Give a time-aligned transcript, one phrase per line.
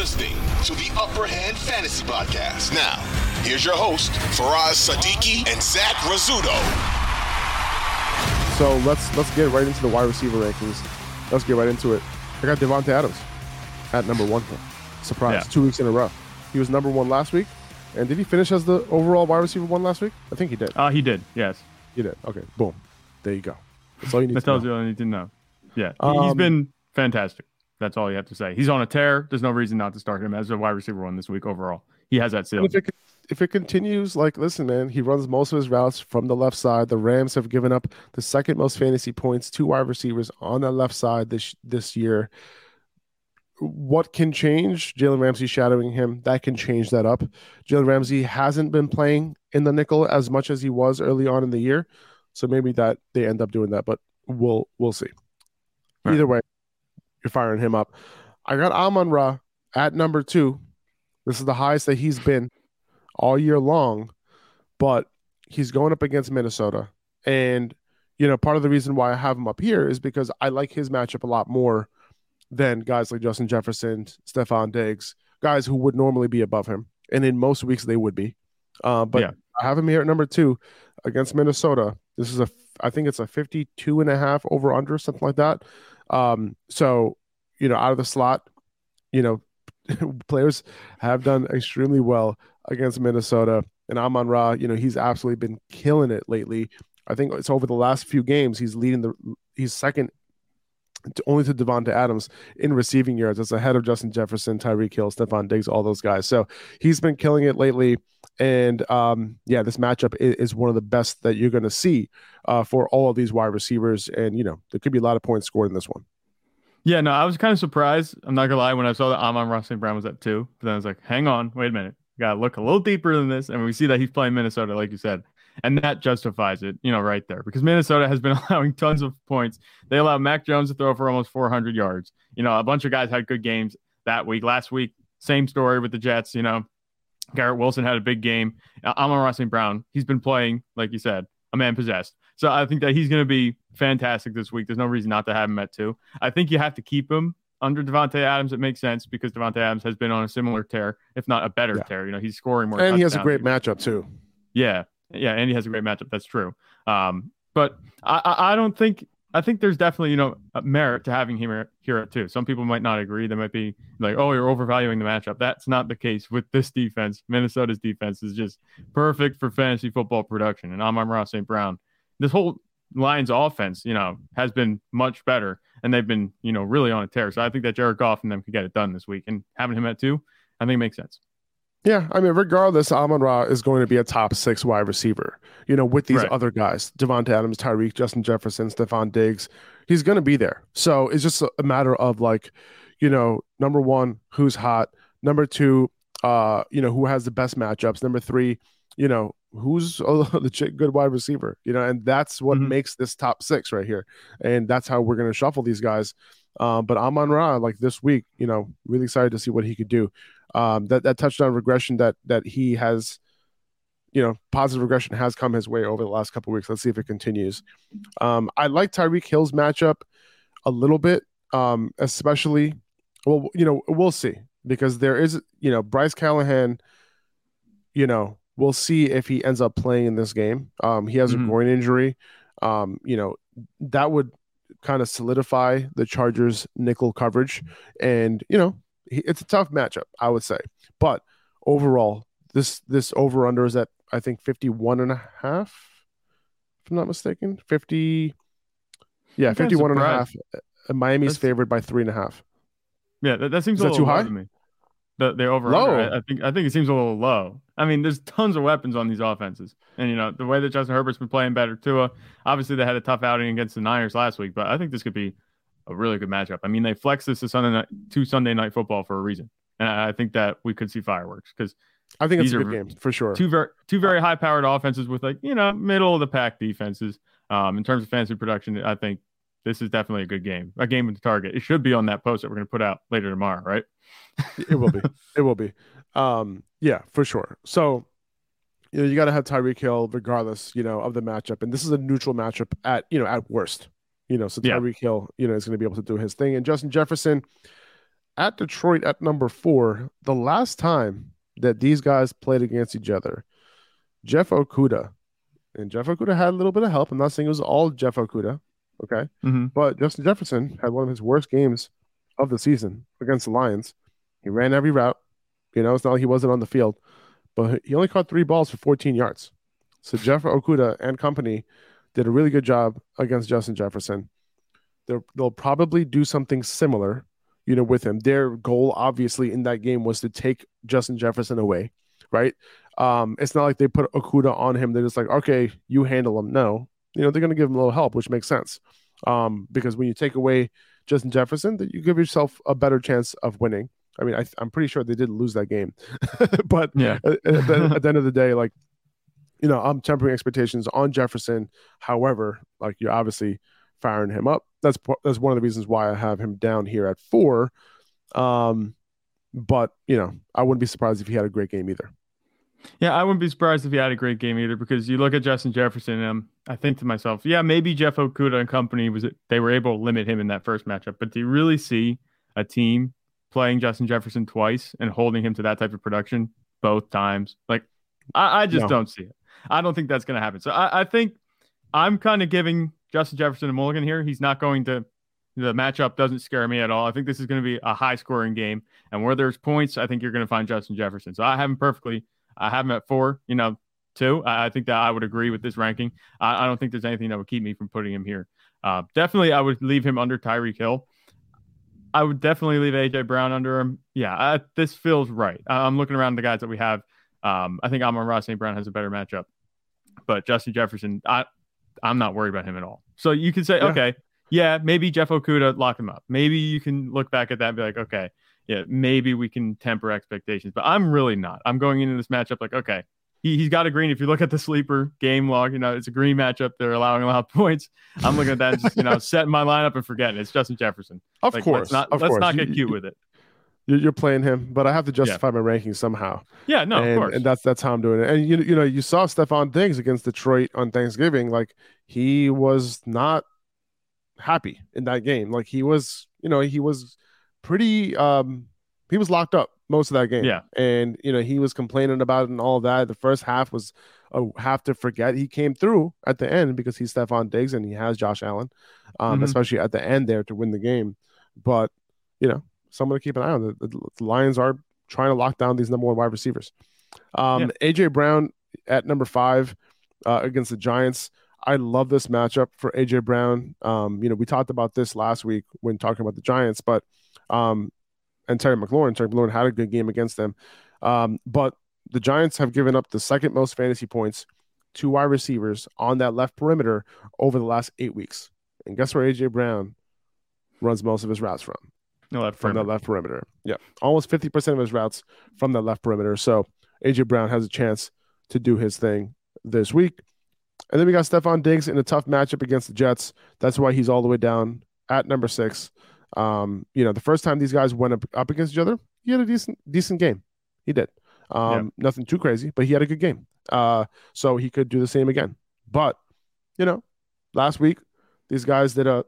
[0.00, 0.32] listening
[0.64, 2.72] to the Upper Hand Fantasy Podcast.
[2.72, 2.96] Now,
[3.42, 6.56] here's your host, Faraz Sadiki and Zach Rizzuto.
[8.56, 10.80] So let's let's get right into the wide receiver rankings.
[11.30, 12.02] Let's get right into it.
[12.42, 13.18] I got Davante Adams
[13.92, 14.42] at number one.
[15.02, 15.34] Surprise!
[15.44, 15.52] Yeah.
[15.52, 16.10] Two weeks in a row.
[16.54, 17.46] He was number one last week.
[17.94, 20.14] And did he finish as the overall wide receiver one last week?
[20.32, 20.72] I think he did.
[20.76, 21.20] Uh, he did.
[21.34, 21.62] Yes.
[21.94, 22.16] He did.
[22.24, 22.40] Okay.
[22.56, 22.74] Boom.
[23.22, 23.54] There you go.
[24.00, 24.70] That's all you need That to tells know.
[24.70, 25.30] you all you need to know.
[25.74, 25.92] Yeah.
[26.02, 27.44] He- he's Um, been fantastic.
[27.80, 28.54] That's all you have to say.
[28.54, 29.26] He's on a tear.
[29.30, 31.82] There's no reason not to start him as a wide receiver one this week overall.
[32.10, 32.66] He has that ceiling.
[32.66, 32.94] if it
[33.30, 36.56] if it continues, like listen, man, he runs most of his routes from the left
[36.56, 36.88] side.
[36.88, 40.70] The Rams have given up the second most fantasy points to wide receivers on the
[40.70, 42.28] left side this this year.
[43.60, 44.94] What can change?
[44.94, 46.22] Jalen Ramsey shadowing him.
[46.24, 47.22] That can change that up.
[47.68, 51.44] Jalen Ramsey hasn't been playing in the nickel as much as he was early on
[51.44, 51.86] in the year.
[52.32, 55.08] So maybe that they end up doing that, but we'll we'll see.
[56.04, 56.14] Right.
[56.14, 56.40] Either way,
[57.24, 57.94] you're firing him up.
[58.46, 59.38] I got Amon Ra
[59.74, 60.60] at number two.
[61.26, 62.50] This is the highest that he's been
[63.14, 64.10] all year long,
[64.78, 65.06] but
[65.48, 66.88] he's going up against Minnesota.
[67.26, 67.74] And,
[68.18, 70.48] you know, part of the reason why I have him up here is because I
[70.48, 71.88] like his matchup a lot more
[72.50, 76.86] than guys like Justin Jefferson, Stefon Diggs, guys who would normally be above him.
[77.12, 78.36] And in most weeks, they would be.
[78.82, 79.30] Uh, but Yeah.
[79.60, 80.58] I have him here at number two
[81.04, 81.96] against Minnesota.
[82.16, 82.48] This is a,
[82.80, 85.62] I think it's a 52 and a half over under, something like that.
[86.10, 87.16] Um, so,
[87.58, 88.42] you know, out of the slot,
[89.12, 89.40] you know,
[90.28, 90.62] players
[90.98, 92.36] have done extremely well
[92.68, 93.64] against Minnesota.
[93.88, 96.68] And Amon Ra, you know, he's absolutely been killing it lately.
[97.06, 99.14] I think it's over the last few games, he's leading the
[99.56, 100.10] he's second
[101.14, 103.38] to, only to Davante Adams in receiving yards.
[103.38, 106.26] That's ahead of Justin Jefferson, Tyreek Hill, Stefon Diggs, all those guys.
[106.26, 106.46] So
[106.80, 107.96] he's been killing it lately.
[108.38, 111.70] And um, yeah, this matchup is, is one of the best that you're going to
[111.70, 112.08] see
[112.46, 114.08] uh, for all of these wide receivers.
[114.08, 116.04] And, you know, there could be a lot of points scored in this one.
[116.84, 118.14] Yeah, no, I was kind of surprised.
[118.24, 119.78] I'm not gonna lie when I saw that Amon-Ra St.
[119.78, 120.48] Brown was at two.
[120.58, 121.94] But then I was like, hang on, wait a minute.
[122.18, 123.48] Gotta look a little deeper than this.
[123.48, 125.22] And we see that he's playing Minnesota, like you said.
[125.64, 127.42] And that justifies it, you know, right there.
[127.42, 129.58] Because Minnesota has been allowing tons of points.
[129.88, 132.12] They allowed Mac Jones to throw for almost 400 yards.
[132.34, 133.76] You know, a bunch of guys had good games
[134.06, 134.42] that week.
[134.44, 136.34] Last week, same story with the Jets.
[136.34, 136.64] You know,
[137.34, 138.54] Garrett Wilson had a big game.
[138.82, 139.50] Uh, Amon-Ra St.
[139.50, 142.14] Brown, he's been playing, like you said, a man possessed.
[142.36, 144.66] So I think that he's going to be fantastic this week.
[144.66, 145.96] There's no reason not to have him at two.
[146.22, 148.54] I think you have to keep him under Davante Adams.
[148.54, 151.50] It makes sense because Davante Adams has been on a similar tear, if not a
[151.50, 151.82] better Yeah.
[151.82, 152.06] tear.
[152.06, 152.80] You know, he's scoring more.
[152.80, 154.06] And he has a great matchup, too.
[154.54, 156.10] Yeah, yeah, Andy has a great matchup.
[156.10, 156.54] That's true.
[156.86, 159.06] Um, but I, I, don't think.
[159.34, 162.28] I think there's definitely you know merit to having him here- too.
[162.28, 163.26] Some people might not agree.
[163.26, 166.70] They might be like, "Oh, you're overvaluing the matchup." That's not the case with this
[166.70, 167.22] defense.
[167.28, 168.58] Minnesota's defense is just
[168.94, 170.72] perfect for fantasy football production.
[170.72, 171.46] And Amon-Ra St.
[171.46, 171.78] Brown,
[172.18, 172.60] this whole
[172.94, 177.02] Lions offense, you know, has been much better, and they've been you know really on
[177.02, 177.30] a tear.
[177.30, 179.44] So I think that Jared Goff and them could get it done this week, and
[179.54, 180.22] having him at two,
[180.60, 181.20] I think makes sense.
[181.84, 185.38] Yeah, I mean, regardless, Amon Ra is going to be a top six wide receiver.
[185.66, 186.30] You know, with these Right.
[186.30, 189.48] other guys, Davante Adams, Tyreek, Justin Jefferson, Stefon Diggs,
[189.86, 190.62] he's going to be there.
[190.74, 192.50] So it's just a, matter of like,
[192.98, 194.90] you know, number one, who's hot.
[195.22, 195.90] Number two,
[196.22, 198.02] uh, you know, who has the best matchups.
[198.02, 198.58] Number three,
[198.96, 201.56] you know, who's a legit good wide receiver.
[201.64, 202.68] You know, and that's what Mhm.
[202.68, 204.04] makes this top six right here.
[204.42, 206.12] And that's how we're going to shuffle these guys.
[206.58, 209.74] Um, but Amon Ra, like this week, you know, really excited to see what he
[209.74, 210.10] could do
[210.54, 213.18] um, that that touchdown regression that that he has,
[214.12, 216.68] you know, positive regression has come his way over the last couple weeks.
[216.68, 217.62] Let's see if it continues.
[218.20, 219.96] Um, I like Tyreek Hill's matchup
[220.66, 221.22] a little bit,
[221.52, 222.74] um, especially.
[223.26, 224.34] Well, you know, we'll see
[224.66, 226.78] because there is, you know, Bryce Callahan.
[227.92, 230.70] You know, we'll see if he ends up playing in this game.
[230.82, 231.42] Um, he has Mhm.
[231.42, 232.16] a groin injury.
[232.62, 233.36] Um, you know,
[233.80, 234.30] that would
[234.82, 237.62] kind of solidify the Chargers nickel coverage,
[238.00, 238.76] and you know,
[239.10, 240.58] it's a tough matchup, I would say.
[240.98, 241.22] But
[241.66, 245.72] overall, this this over under is at I think 51 and a half,
[246.84, 247.58] if I'm not mistaken.
[247.68, 248.34] 50
[249.36, 250.34] Yeah, I'm kinda 51 and a half.
[250.88, 252.42] Miami's That's- favored by three and a half.
[253.22, 254.22] Yeah, that, that seems Is a that little too high?
[254.22, 254.46] to me.
[255.18, 255.90] The the over Low?
[255.98, 257.60] I, I think I think it seems a little low.
[257.76, 260.70] I mean, there's tons of weapons on these offenses, and you know the way that
[260.70, 261.76] Justin Herbert's been playing better.
[261.76, 262.10] Tua,
[262.46, 265.02] obviously they had a tough outing against the Niners last week, but I think this
[265.02, 265.34] could be
[265.90, 266.58] a really good matchup.
[266.62, 269.50] I mean, they flex this to Sunday night to Sunday night football for a reason,
[269.78, 271.74] and I, think that we could see fireworks because
[272.18, 273.34] I think it's a good game for sure.
[273.34, 276.58] two very two very high powered offenses with like you know middle of the pack
[276.58, 277.18] defenses.
[277.50, 279.18] Um, in terms of fantasy production, I think
[279.64, 281.54] this is definitely a good game, a game with the target.
[281.54, 283.84] It should be on that post that we're going to put out later tomorrow, right?
[284.56, 285.00] it will be.
[285.36, 285.72] It will be.
[286.14, 287.58] Um, yeah, for sure.
[287.64, 288.04] So,
[288.90, 291.62] you know, you got to have Tyreek Hill regardless, you know, of the matchup.
[291.62, 293.88] And this is a neutral matchup at, you know, at worst.
[294.30, 294.78] You know, so Yeah.
[294.78, 296.54] Tyreek Hill, you know, is going to be able to do his thing.
[296.54, 297.42] And Justin Jefferson
[298.36, 300.08] at Detroit at number four.
[300.22, 303.44] The last time that these guys played against each other,
[304.24, 305.10] Jeff Okudah,
[305.74, 307.10] and Jeff Okudah had a little bit of help.
[307.10, 308.60] I'm not saying it was all Jeff Okudah,
[309.04, 309.66] okay, Mm-hmm.
[309.74, 311.90] but Justin Jefferson had one of his worst games
[312.38, 313.94] of the season against the Lions.
[314.42, 315.18] He ran every route.
[315.74, 316.96] You know, it's not like he wasn't on the field,
[317.56, 319.50] but he only caught three balls for 14 yards.
[320.02, 321.64] So Jeff Okudah and company
[322.14, 324.28] did a really good job against Justin Jefferson.
[325.06, 327.24] They're, they'll probably do something similar,
[327.66, 328.20] you know, with him.
[328.20, 331.90] Their goal, obviously, in that game was to take Justin Jefferson away,
[332.30, 332.54] right?
[332.98, 334.92] Um, it's not like they put Okudah on him.
[334.92, 336.52] They're just like, okay, you handle him.
[336.52, 338.78] No, you know, they're going to give him a little help, which makes sense.
[339.26, 340.70] Um, because when you take away
[341.06, 343.88] Justin Jefferson, that you give yourself a better chance of winning.
[344.20, 345.94] I mean, I, I'm pretty sure they didn't lose that game,
[346.66, 347.18] but Yeah.
[347.24, 348.72] at, at the, at the end of the day, like,
[349.62, 351.68] you know, I'm tempering expectations on Jefferson.
[351.98, 353.58] However, like you're obviously
[354.00, 354.64] firing him up.
[354.82, 357.70] That's that's one of the reasons why I have him down here at four.
[358.34, 358.94] Um,
[359.52, 362.10] but you know, I wouldn't be surprised if he had a great game either.
[362.98, 365.34] Yeah, I wouldn't be surprised if he had a great game either because you look
[365.34, 369.10] at Justin Jefferson and um, I think to myself, yeah, maybe Jeff Okudah and company
[369.10, 371.76] was they were able to limit him in that first matchup, but do you really
[371.76, 372.18] see
[372.56, 373.12] a team
[373.50, 377.56] playing Justin Jefferson twice and holding him to that type of production both times?
[377.68, 377.82] Like,
[378.34, 378.88] I, I just No.
[378.88, 379.36] don't see it.
[379.68, 380.60] I don't think that's going to happen.
[380.60, 381.34] So I, I think
[381.92, 384.22] I'm kind of giving Justin Jefferson a mulligan here.
[384.22, 385.04] He's not going to.
[385.56, 387.06] The matchup doesn't scare me at all.
[387.06, 388.82] I think this is going to be a high scoring game.
[389.10, 391.34] And where there's points, I think you're going to find Justin Jefferson.
[391.34, 392.24] So I have him perfectly.
[392.56, 393.76] I have him at four, you know,
[394.14, 394.44] two.
[394.44, 396.12] I, I think that I would agree with this ranking.
[396.40, 398.46] I, I don't think there's anything that would keep me from putting him here.
[398.82, 401.06] Uh, definitely, I would leave him under Tyreek Hill.
[402.12, 403.98] I would definitely leave AJ Brown under him.
[404.14, 405.60] Yeah, I, this feels right.
[405.66, 407.02] I'm looking around the guys that we have.
[407.42, 408.58] Um, I think Amon-Ra St.
[408.58, 409.44] Brown has a better matchup,
[410.26, 411.44] but Justin Jefferson, I,
[412.02, 413.02] I'm not worried about him at all.
[413.16, 413.86] So you can say, Yeah.
[413.86, 414.14] okay,
[414.50, 416.24] yeah, maybe Jeff Okudah lock him up.
[416.28, 418.30] Maybe you can look back at that and be like, okay,
[418.66, 421.60] yeah, maybe we can temper expectations, but I'm really not.
[421.64, 423.04] I'm going into this matchup like, okay,
[423.42, 424.10] he, he's got a green.
[424.10, 426.72] If you look at the sleeper game log, you know, it's a green matchup.
[426.78, 427.88] They're allowing a lot of points.
[428.22, 431.20] I'm looking at that just, you know, setting my lineup and forgetting it's Justin Jefferson.
[431.42, 432.40] Of Like, course, let's not, of let's course.
[432.40, 433.16] not You- get cute with it.
[433.98, 436.42] You're, playing him, but I have to justify my ranking somehow.
[436.66, 437.34] Yeah, no, and, of course.
[437.34, 438.30] and that's that's how I'm doing it.
[438.30, 441.74] And you you know you saw Stefon Diggs against Detroit on Thanksgiving, like
[442.06, 443.44] he was not
[444.38, 445.50] happy in that game.
[445.50, 447.16] Like he was, you know, he was
[447.62, 448.66] pretty um
[449.10, 450.44] he was locked up most of that game.
[450.44, 450.60] Yeah.
[450.76, 453.08] And you know, he was complaining about it and all that.
[453.08, 453.92] The first half was
[454.32, 455.34] a half to forget.
[455.34, 458.70] He came through at the end because he's Stefon Diggs and he has Josh Allen,
[459.18, 459.44] um, Mhm.
[459.44, 461.16] especially at the end there to win the game.
[461.62, 461.90] But
[462.38, 463.62] you know, someone to keep an eye on.
[463.62, 464.76] The, the, the Lions are
[465.08, 466.72] trying to lock down these number one wide receivers.
[467.34, 468.50] Um, AJ Brown
[468.86, 469.74] at number five
[470.26, 471.30] uh, against the Giants.
[471.64, 473.74] I love this matchup for AJ Brown.
[473.82, 477.04] Um, you know, we talked about this last week when talking about the Giants, but
[477.50, 477.90] um,
[478.48, 479.14] and Terry McLaurin.
[479.14, 480.54] Terry McLaurin had a good game against them,
[481.02, 481.74] um, but
[482.10, 484.46] the Giants have given up the second most fantasy points
[484.94, 487.04] to wide receivers on that left perimeter
[487.38, 488.50] over the last eight weeks.
[488.86, 489.94] And guess where AJ Brown
[490.80, 491.76] runs most of his routes from?
[492.30, 492.86] No left from perimeter.
[492.86, 493.42] that left perimeter.
[493.64, 495.22] Yeah, almost fifty percent of his routes
[495.58, 496.36] from the left perimeter.
[496.36, 496.66] So
[497.04, 498.10] AJ Brown has a chance
[498.50, 499.34] to do his thing
[499.64, 500.20] this week.
[500.90, 503.32] And then we got Stefon Diggs in a tough matchup against the Jets.
[503.60, 505.90] That's why he's all the way down at number six.
[506.36, 509.32] Um, you know, the first time these guys went up, up against each other, he
[509.32, 510.42] had a decent decent game.
[510.86, 511.08] He did.
[511.50, 513.46] Um, nothing too crazy, but he had a good game.
[513.70, 515.56] Uh, so he could do the same again.
[515.90, 516.16] But
[516.78, 517.02] you know,
[517.54, 517.98] last week
[518.48, 519.24] these guys did a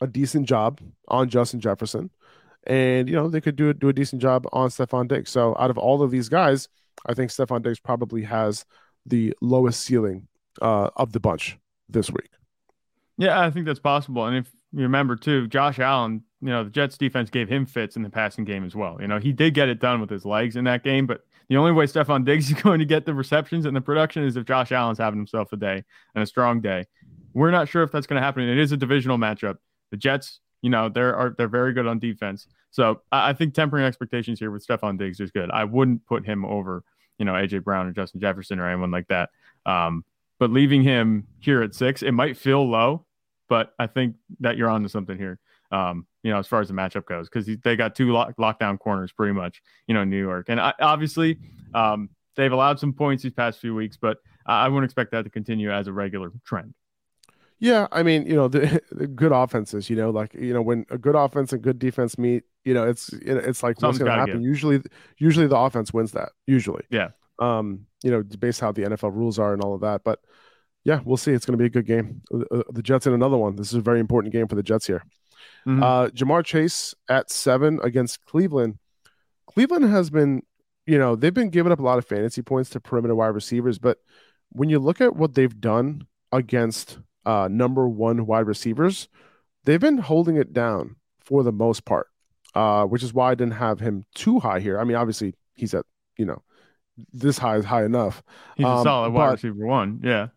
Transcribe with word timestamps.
a 0.00 0.06
decent 0.06 0.48
job 0.48 0.80
on 1.08 1.28
Justin 1.28 1.60
Jefferson, 1.60 2.10
and 2.66 3.08
you 3.08 3.14
know 3.14 3.28
they 3.28 3.40
could 3.40 3.56
do 3.56 3.72
do 3.72 3.88
a 3.88 3.92
decent 3.92 4.22
job 4.22 4.46
on 4.52 4.70
Stefon 4.70 5.08
Diggs. 5.08 5.30
So 5.30 5.56
out 5.58 5.70
of 5.70 5.78
all 5.78 6.02
of 6.02 6.10
these 6.10 6.28
guys, 6.28 6.68
I 7.06 7.14
think 7.14 7.30
Stefon 7.30 7.62
Diggs 7.62 7.80
probably 7.80 8.22
has 8.22 8.64
the 9.06 9.34
lowest 9.40 9.80
ceiling 9.80 10.28
uh, 10.60 10.90
of 10.96 11.12
the 11.12 11.20
bunch 11.20 11.58
this 11.88 12.10
week. 12.10 12.30
Yeah, 13.18 13.40
I 13.40 13.50
think 13.50 13.66
that's 13.66 13.80
possible. 13.80 14.26
And 14.26 14.36
if 14.36 14.50
you 14.72 14.82
remember 14.82 15.16
too, 15.16 15.46
Josh 15.48 15.78
Allen, 15.78 16.22
you 16.40 16.48
know, 16.48 16.64
the 16.64 16.70
Jets 16.70 16.96
defense 16.96 17.30
gave 17.30 17.48
him 17.48 17.66
fits 17.66 17.96
in 17.96 18.02
the 18.02 18.10
passing 18.10 18.44
game 18.44 18.64
as 18.64 18.74
well. 18.74 18.98
You 19.00 19.06
know, 19.06 19.18
he 19.18 19.32
did 19.32 19.54
get 19.54 19.68
it 19.68 19.80
done 19.80 20.00
with 20.00 20.10
his 20.10 20.24
legs 20.24 20.56
in 20.56 20.64
that 20.64 20.82
game, 20.82 21.06
but 21.06 21.22
the 21.48 21.56
only 21.56 21.72
way 21.72 21.86
Stephon 21.86 22.24
Diggs 22.24 22.50
is 22.50 22.60
going 22.60 22.78
to 22.78 22.84
get 22.84 23.04
the 23.04 23.14
receptions 23.14 23.66
and 23.66 23.76
the 23.76 23.80
production 23.80 24.24
is 24.24 24.36
if 24.36 24.44
Josh 24.44 24.72
Allen's 24.72 24.98
having 24.98 25.18
himself 25.18 25.52
a 25.52 25.56
day 25.56 25.84
and 26.14 26.22
a 26.22 26.26
strong 26.26 26.60
day. 26.60 26.86
We're 27.34 27.50
not 27.50 27.68
sure 27.68 27.82
if 27.82 27.90
that's 27.90 28.06
going 28.06 28.20
to 28.20 28.24
happen. 28.24 28.42
It 28.42 28.58
is 28.58 28.72
a 28.72 28.76
divisional 28.76 29.18
matchup. 29.18 29.56
The 29.90 29.96
Jets, 29.96 30.40
you 30.62 30.70
know, 30.70 30.88
they're 30.88 31.14
are 31.14 31.34
they're 31.36 31.48
very 31.48 31.72
good 31.72 31.86
on 31.86 31.98
defense. 31.98 32.46
So 32.70 33.02
I, 33.10 33.30
I 33.30 33.32
think 33.34 33.52
tempering 33.52 33.84
expectations 33.84 34.38
here 34.38 34.50
with 34.50 34.66
Stefon 34.66 34.98
Diggs 34.98 35.20
is 35.20 35.30
good. 35.30 35.50
I 35.50 35.64
wouldn't 35.64 36.06
put 36.06 36.24
him 36.24 36.44
over, 36.44 36.84
you 37.18 37.24
know, 37.24 37.32
AJ 37.32 37.64
Brown 37.64 37.86
or 37.86 37.92
Justin 37.92 38.20
Jefferson 38.20 38.58
or 38.58 38.68
anyone 38.68 38.90
like 38.90 39.08
that. 39.08 39.30
Um, 39.66 40.04
but 40.38 40.50
leaving 40.50 40.82
him 40.82 41.26
here 41.40 41.62
at 41.62 41.74
six, 41.74 42.02
it 42.02 42.12
might 42.12 42.36
feel 42.36 42.68
low, 42.68 43.04
but 43.48 43.74
I 43.78 43.86
think 43.86 44.16
that 44.40 44.56
you're 44.56 44.70
onto 44.70 44.88
something 44.88 45.18
here. 45.18 45.38
Um, 45.70 46.06
you 46.22 46.30
know, 46.30 46.38
as 46.38 46.46
far 46.46 46.60
as 46.60 46.68
the 46.68 46.74
matchup 46.74 47.06
goes, 47.06 47.28
because 47.28 47.48
they 47.62 47.76
got 47.76 47.94
two 47.94 48.12
lock, 48.12 48.36
lockdown 48.36 48.78
corners 48.78 49.10
pretty 49.10 49.32
much, 49.32 49.62
you 49.86 49.94
know, 49.94 50.04
New 50.04 50.20
York, 50.20 50.46
and 50.48 50.60
I, 50.60 50.74
obviously 50.80 51.38
um, 51.74 52.10
they've 52.36 52.52
allowed 52.52 52.78
some 52.78 52.92
points 52.92 53.22
these 53.22 53.32
past 53.32 53.58
few 53.58 53.74
weeks, 53.74 53.96
but 53.96 54.18
I 54.44 54.68
wouldn't 54.68 54.84
expect 54.84 55.12
that 55.12 55.22
to 55.22 55.30
continue 55.30 55.72
as 55.72 55.86
a 55.86 55.92
regular 55.92 56.30
trend. 56.44 56.74
Yeah, 57.62 57.86
I 57.92 58.02
mean, 58.02 58.26
you 58.26 58.34
know, 58.34 58.48
the, 58.48 58.82
the 58.90 59.06
good 59.06 59.30
offenses, 59.30 59.88
you 59.88 59.94
know, 59.94 60.10
like 60.10 60.34
you 60.34 60.52
know, 60.52 60.60
when 60.60 60.84
a 60.90 60.98
good 60.98 61.14
offense 61.14 61.52
and 61.52 61.62
good 61.62 61.78
defense 61.78 62.18
meet, 62.18 62.42
you 62.64 62.74
know, 62.74 62.88
it's 62.88 63.12
it, 63.12 63.36
it's 63.36 63.62
like 63.62 63.80
what's 63.80 63.98
going 63.98 64.10
to 64.10 64.18
happen. 64.18 64.34
give. 64.34 64.42
Usually, 64.42 64.82
usually 65.16 65.46
the 65.46 65.56
offense 65.56 65.94
wins 65.94 66.10
that. 66.12 66.30
Usually, 66.46 66.82
Yeah. 66.90 67.10
Um, 67.38 67.86
you 68.02 68.10
know, 68.10 68.22
based 68.22 68.60
how 68.60 68.72
the 68.72 68.82
NFL 68.82 69.14
rules 69.14 69.38
are 69.38 69.52
and 69.52 69.62
all 69.62 69.74
of 69.74 69.80
that. 69.82 70.02
But 70.02 70.18
yeah, 70.82 71.00
we'll 71.04 71.16
see. 71.16 71.30
It's 71.30 71.46
going 71.46 71.56
to 71.56 71.62
be 71.62 71.66
a 71.66 71.70
good 71.70 71.86
game. 71.86 72.22
Uh, 72.34 72.40
uh, 72.50 72.62
The 72.72 72.82
Jets 72.82 73.06
in 73.06 73.12
another 73.12 73.36
one. 73.36 73.54
This 73.54 73.68
is 73.68 73.74
a 73.74 73.80
very 73.80 74.00
important 74.00 74.32
game 74.32 74.48
for 74.48 74.56
the 74.56 74.62
Jets 74.62 74.88
here. 74.88 75.04
Mm-hmm. 75.66 75.82
Uh, 75.82 76.08
Ja'Marr 76.08 76.44
Chase 76.44 76.94
at 77.08 77.30
seven 77.30 77.78
against 77.84 78.24
Cleveland. 78.24 78.78
Cleveland 79.46 79.84
has 79.84 80.10
been, 80.10 80.42
you 80.86 80.98
know, 80.98 81.14
they've 81.14 81.32
been 81.32 81.50
giving 81.50 81.70
up 81.70 81.78
a 81.78 81.82
lot 81.82 81.98
of 81.98 82.06
fantasy 82.06 82.42
points 82.42 82.70
to 82.70 82.80
perimeter 82.80 83.14
wide 83.14 83.28
receivers, 83.28 83.78
but 83.78 83.98
when 84.50 84.68
you 84.68 84.80
look 84.80 85.00
at 85.00 85.14
what 85.14 85.34
they've 85.34 85.60
done 85.60 86.06
against 86.32 86.98
uh, 87.24 87.48
number 87.50 87.88
one 87.88 88.26
wide 88.26 88.46
receivers, 88.46 89.08
they've 89.64 89.80
been 89.80 89.98
holding 89.98 90.36
it 90.36 90.52
down 90.52 90.96
for 91.20 91.42
the 91.42 91.52
most 91.52 91.84
part, 91.84 92.08
uh, 92.54 92.84
which 92.84 93.02
is 93.02 93.14
why 93.14 93.30
I 93.30 93.34
didn't 93.34 93.54
have 93.54 93.80
him 93.80 94.04
too 94.14 94.40
high 94.40 94.60
here. 94.60 94.78
I 94.78 94.84
mean, 94.84 94.96
obviously 94.96 95.34
he's 95.54 95.74
at, 95.74 95.86
you 96.16 96.24
know, 96.24 96.42
this 97.12 97.38
high 97.38 97.56
is 97.56 97.64
high 97.64 97.84
enough. 97.84 98.22
He's 98.56 98.66
um, 98.66 98.78
a 98.78 98.82
solid 98.82 99.12
wide 99.12 99.32
receiver 99.32 99.66
one. 99.66 100.00
Yeah. 100.02 100.28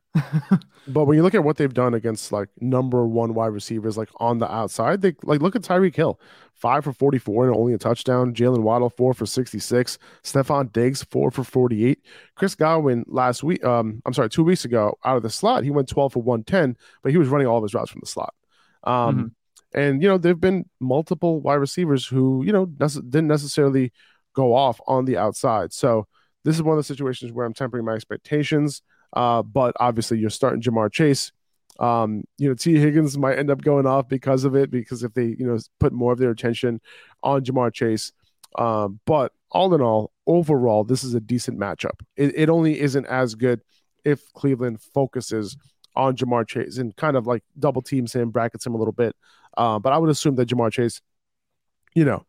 But 0.88 1.06
when 1.06 1.18
you 1.18 1.24
look 1.24 1.34
at 1.34 1.44
what 1.44 1.58
they've 1.58 1.74
done 1.74 1.94
against 1.94 2.32
like 2.32 2.50
number 2.60 3.08
one 3.08 3.34
wide 3.34 3.48
receivers, 3.48 3.98
like 3.98 4.10
on 4.18 4.38
the 4.38 4.52
outside, 4.52 5.02
they 5.02 5.16
like 5.24 5.42
look 5.42 5.56
at 5.56 5.64
Tyreek 5.64 5.96
Hill, 5.96 6.20
five 6.54 6.84
for 6.84 6.94
44 6.94 7.48
and 7.48 7.56
only 7.56 7.74
a 7.74 7.78
touchdown. 7.78 8.34
Jaylen 8.34 8.60
Waddle, 8.60 8.90
four 8.90 9.14
for 9.14 9.26
66. 9.26 9.98
Stefon 10.24 10.72
Diggs, 10.72 11.04
four 11.04 11.32
for 11.32 11.44
48. 11.44 12.00
Chris 12.36 12.56
Godwin 12.56 13.04
last 13.08 13.44
week, 13.44 13.64
um, 13.66 14.02
I'm 14.06 14.14
sorry, 14.14 14.30
two 14.30 14.44
weeks 14.44 14.64
ago, 14.66 14.98
out 15.04 15.18
of 15.18 15.24
the 15.24 15.30
slot, 15.30 15.64
he 15.64 15.72
went 15.72 15.90
12 15.90 16.14
for 16.14 16.22
110, 16.22 16.78
but 17.02 17.12
he 17.12 17.18
was 17.18 17.30
running 17.30 17.48
all 17.48 17.58
of 17.58 17.64
his 17.64 17.74
routes 17.74 17.92
from 17.92 18.02
the 18.02 18.08
slot. 18.08 18.34
Um, 18.84 19.16
mm-hmm. 19.16 19.80
And, 19.80 20.02
you 20.02 20.08
know, 20.08 20.18
there 20.18 20.32
have 20.32 20.42
been 20.42 20.70
multiple 20.80 21.42
wide 21.42 21.56
receivers 21.56 22.06
who, 22.06 22.44
you 22.46 22.54
know, 22.54 22.68
nece- 22.68 23.10
didn't 23.10 23.28
necessarily 23.28 23.92
go 24.34 24.54
off 24.54 24.80
on 24.86 25.06
the 25.06 25.18
outside. 25.18 25.74
So 25.74 26.08
this 26.44 26.56
is 26.56 26.62
one 26.62 26.78
of 26.78 26.80
the 26.80 26.88
situations 26.88 27.32
where 27.32 27.46
I'm 27.46 27.54
tempering 27.54 27.86
my 27.86 27.94
expectations. 27.94 28.84
Uh, 29.16 29.42
but 29.42 29.76
obviously, 29.80 30.20
you're 30.20 30.30
starting 30.30 30.62
Ja'Marr 30.62 30.92
Chase. 30.92 31.32
Um, 31.80 32.24
you 32.38 32.48
know, 32.48 32.56
Tee 32.56 32.78
Higgins 32.78 33.18
might 33.18 33.38
end 33.38 33.50
up 33.50 33.62
going 33.62 33.86
off 33.86 34.08
because 34.08 34.44
of 34.44 34.56
it, 34.56 34.72
because 34.72 35.04
if 35.04 35.14
they, 35.14 35.26
you 35.26 35.46
know, 35.46 35.58
put 35.80 35.94
more 35.94 36.14
of 36.14 36.20
their 36.20 36.32
attention 36.32 36.82
on 37.24 37.44
Ja'Marr 37.44 37.74
Chase. 37.74 38.12
Um, 38.58 39.00
but 39.06 39.34
all 39.52 39.74
in 39.74 39.82
all, 39.82 40.12
overall, 40.28 40.84
this 40.84 41.04
is 41.04 41.14
a 41.14 41.20
decent 41.20 41.60
matchup. 41.60 42.00
It, 42.16 42.34
it 42.36 42.50
only 42.50 42.80
isn't 42.80 43.06
as 43.06 43.36
good 43.36 43.62
if 44.04 44.32
Cleveland 44.34 44.82
focuses 44.82 45.58
on 45.96 46.16
Ja'Marr 46.16 46.48
Chase 46.48 46.78
and 46.78 46.96
kind 46.96 47.18
of 47.18 47.28
like 47.28 47.44
double 47.58 47.82
teams 47.82 48.14
him, 48.14 48.30
brackets 48.30 48.66
him 48.66 48.76
a 48.76 48.78
little 48.78 48.94
bit. 48.94 49.16
Uh, 49.58 49.80
but 49.80 49.94
I 49.94 49.98
would 49.98 50.10
assume 50.10 50.36
that 50.36 50.50
Ja'Marr 50.50 50.72
Chase, 50.72 51.02
you 51.94 52.06
know, 52.06 52.26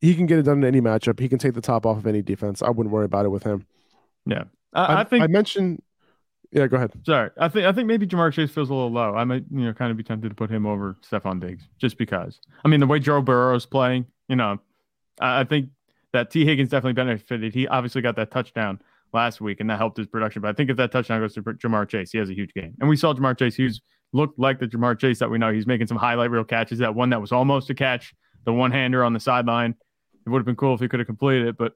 he 0.00 0.14
can 0.14 0.26
get 0.26 0.38
it 0.38 0.42
done 0.42 0.58
in 0.58 0.64
any 0.64 0.80
matchup. 0.80 1.20
He 1.20 1.28
can 1.28 1.38
take 1.38 1.54
the 1.54 1.60
top 1.60 1.84
off 1.84 1.98
of 1.98 2.06
any 2.06 2.22
defense. 2.22 2.62
I 2.62 2.70
wouldn't 2.70 2.92
worry 2.92 3.04
about 3.04 3.26
it 3.26 3.30
with 3.30 3.42
him. 3.42 3.66
Yeah. 4.26 4.44
I, 4.72 5.00
I, 5.00 5.04
think 5.04 5.24
I 5.24 5.26
mentioned. 5.26 5.82
Yeah, 6.52 6.66
go 6.66 6.76
ahead. 6.76 6.92
Sorry, 7.04 7.30
I 7.38 7.48
think 7.48 7.66
I 7.66 7.72
think 7.72 7.86
maybe 7.86 8.06
Ja'Marr 8.06 8.32
Chase 8.32 8.50
feels 8.50 8.70
a 8.70 8.74
little 8.74 8.90
low. 8.90 9.14
I 9.14 9.24
might 9.24 9.44
you 9.50 9.64
know 9.64 9.72
kind 9.72 9.90
of 9.90 9.96
be 9.96 10.02
tempted 10.02 10.28
to 10.28 10.34
put 10.34 10.50
him 10.50 10.66
over 10.66 10.96
Stefon 11.08 11.40
Diggs 11.40 11.64
just 11.78 11.98
because. 11.98 12.40
I 12.64 12.68
mean, 12.68 12.80
the 12.80 12.86
way 12.86 12.98
Joe 12.98 13.22
Burrow 13.22 13.54
is 13.54 13.66
playing, 13.66 14.06
you 14.28 14.36
know, 14.36 14.58
I, 15.20 15.40
I 15.40 15.44
think 15.44 15.70
that 16.12 16.30
Tee 16.30 16.44
Higgins 16.44 16.70
definitely 16.70 16.94
benefited. 16.94 17.54
He 17.54 17.68
obviously 17.68 18.02
got 18.02 18.16
that 18.16 18.30
touchdown 18.30 18.80
last 19.12 19.40
week, 19.40 19.60
and 19.60 19.70
that 19.70 19.78
helped 19.78 19.96
his 19.96 20.06
production. 20.06 20.42
But 20.42 20.48
I 20.48 20.52
think 20.52 20.70
if 20.70 20.76
that 20.76 20.92
touchdown 20.92 21.20
goes 21.20 21.34
to 21.34 21.42
Ja'Marr 21.42 21.88
Chase, 21.88 22.12
he 22.12 22.18
has 22.18 22.30
a 22.30 22.34
huge 22.34 22.52
game. 22.52 22.74
And 22.80 22.88
we 22.88 22.96
saw 22.96 23.14
Ja'Marr 23.14 23.38
Chase. 23.38 23.54
He's 23.54 23.80
looked 24.12 24.38
like 24.38 24.58
the 24.58 24.66
Ja'Marr 24.66 24.98
Chase 24.98 25.18
that 25.20 25.30
we 25.30 25.38
know. 25.38 25.52
He's 25.52 25.66
making 25.66 25.86
some 25.86 25.96
highlight 25.96 26.30
reel 26.30 26.44
catches. 26.44 26.78
That 26.78 26.94
one 26.94 27.10
that 27.10 27.20
was 27.20 27.32
almost 27.32 27.70
a 27.70 27.74
catch, 27.74 28.14
the 28.44 28.52
one 28.52 28.70
hander 28.70 29.04
on 29.04 29.12
the 29.12 29.20
sideline. 29.20 29.74
It 30.26 30.30
would 30.30 30.38
have 30.38 30.46
been 30.46 30.56
cool 30.56 30.74
if 30.74 30.80
he 30.80 30.88
could 30.88 31.00
have 31.00 31.06
completed 31.06 31.48
it, 31.48 31.56
but 31.56 31.72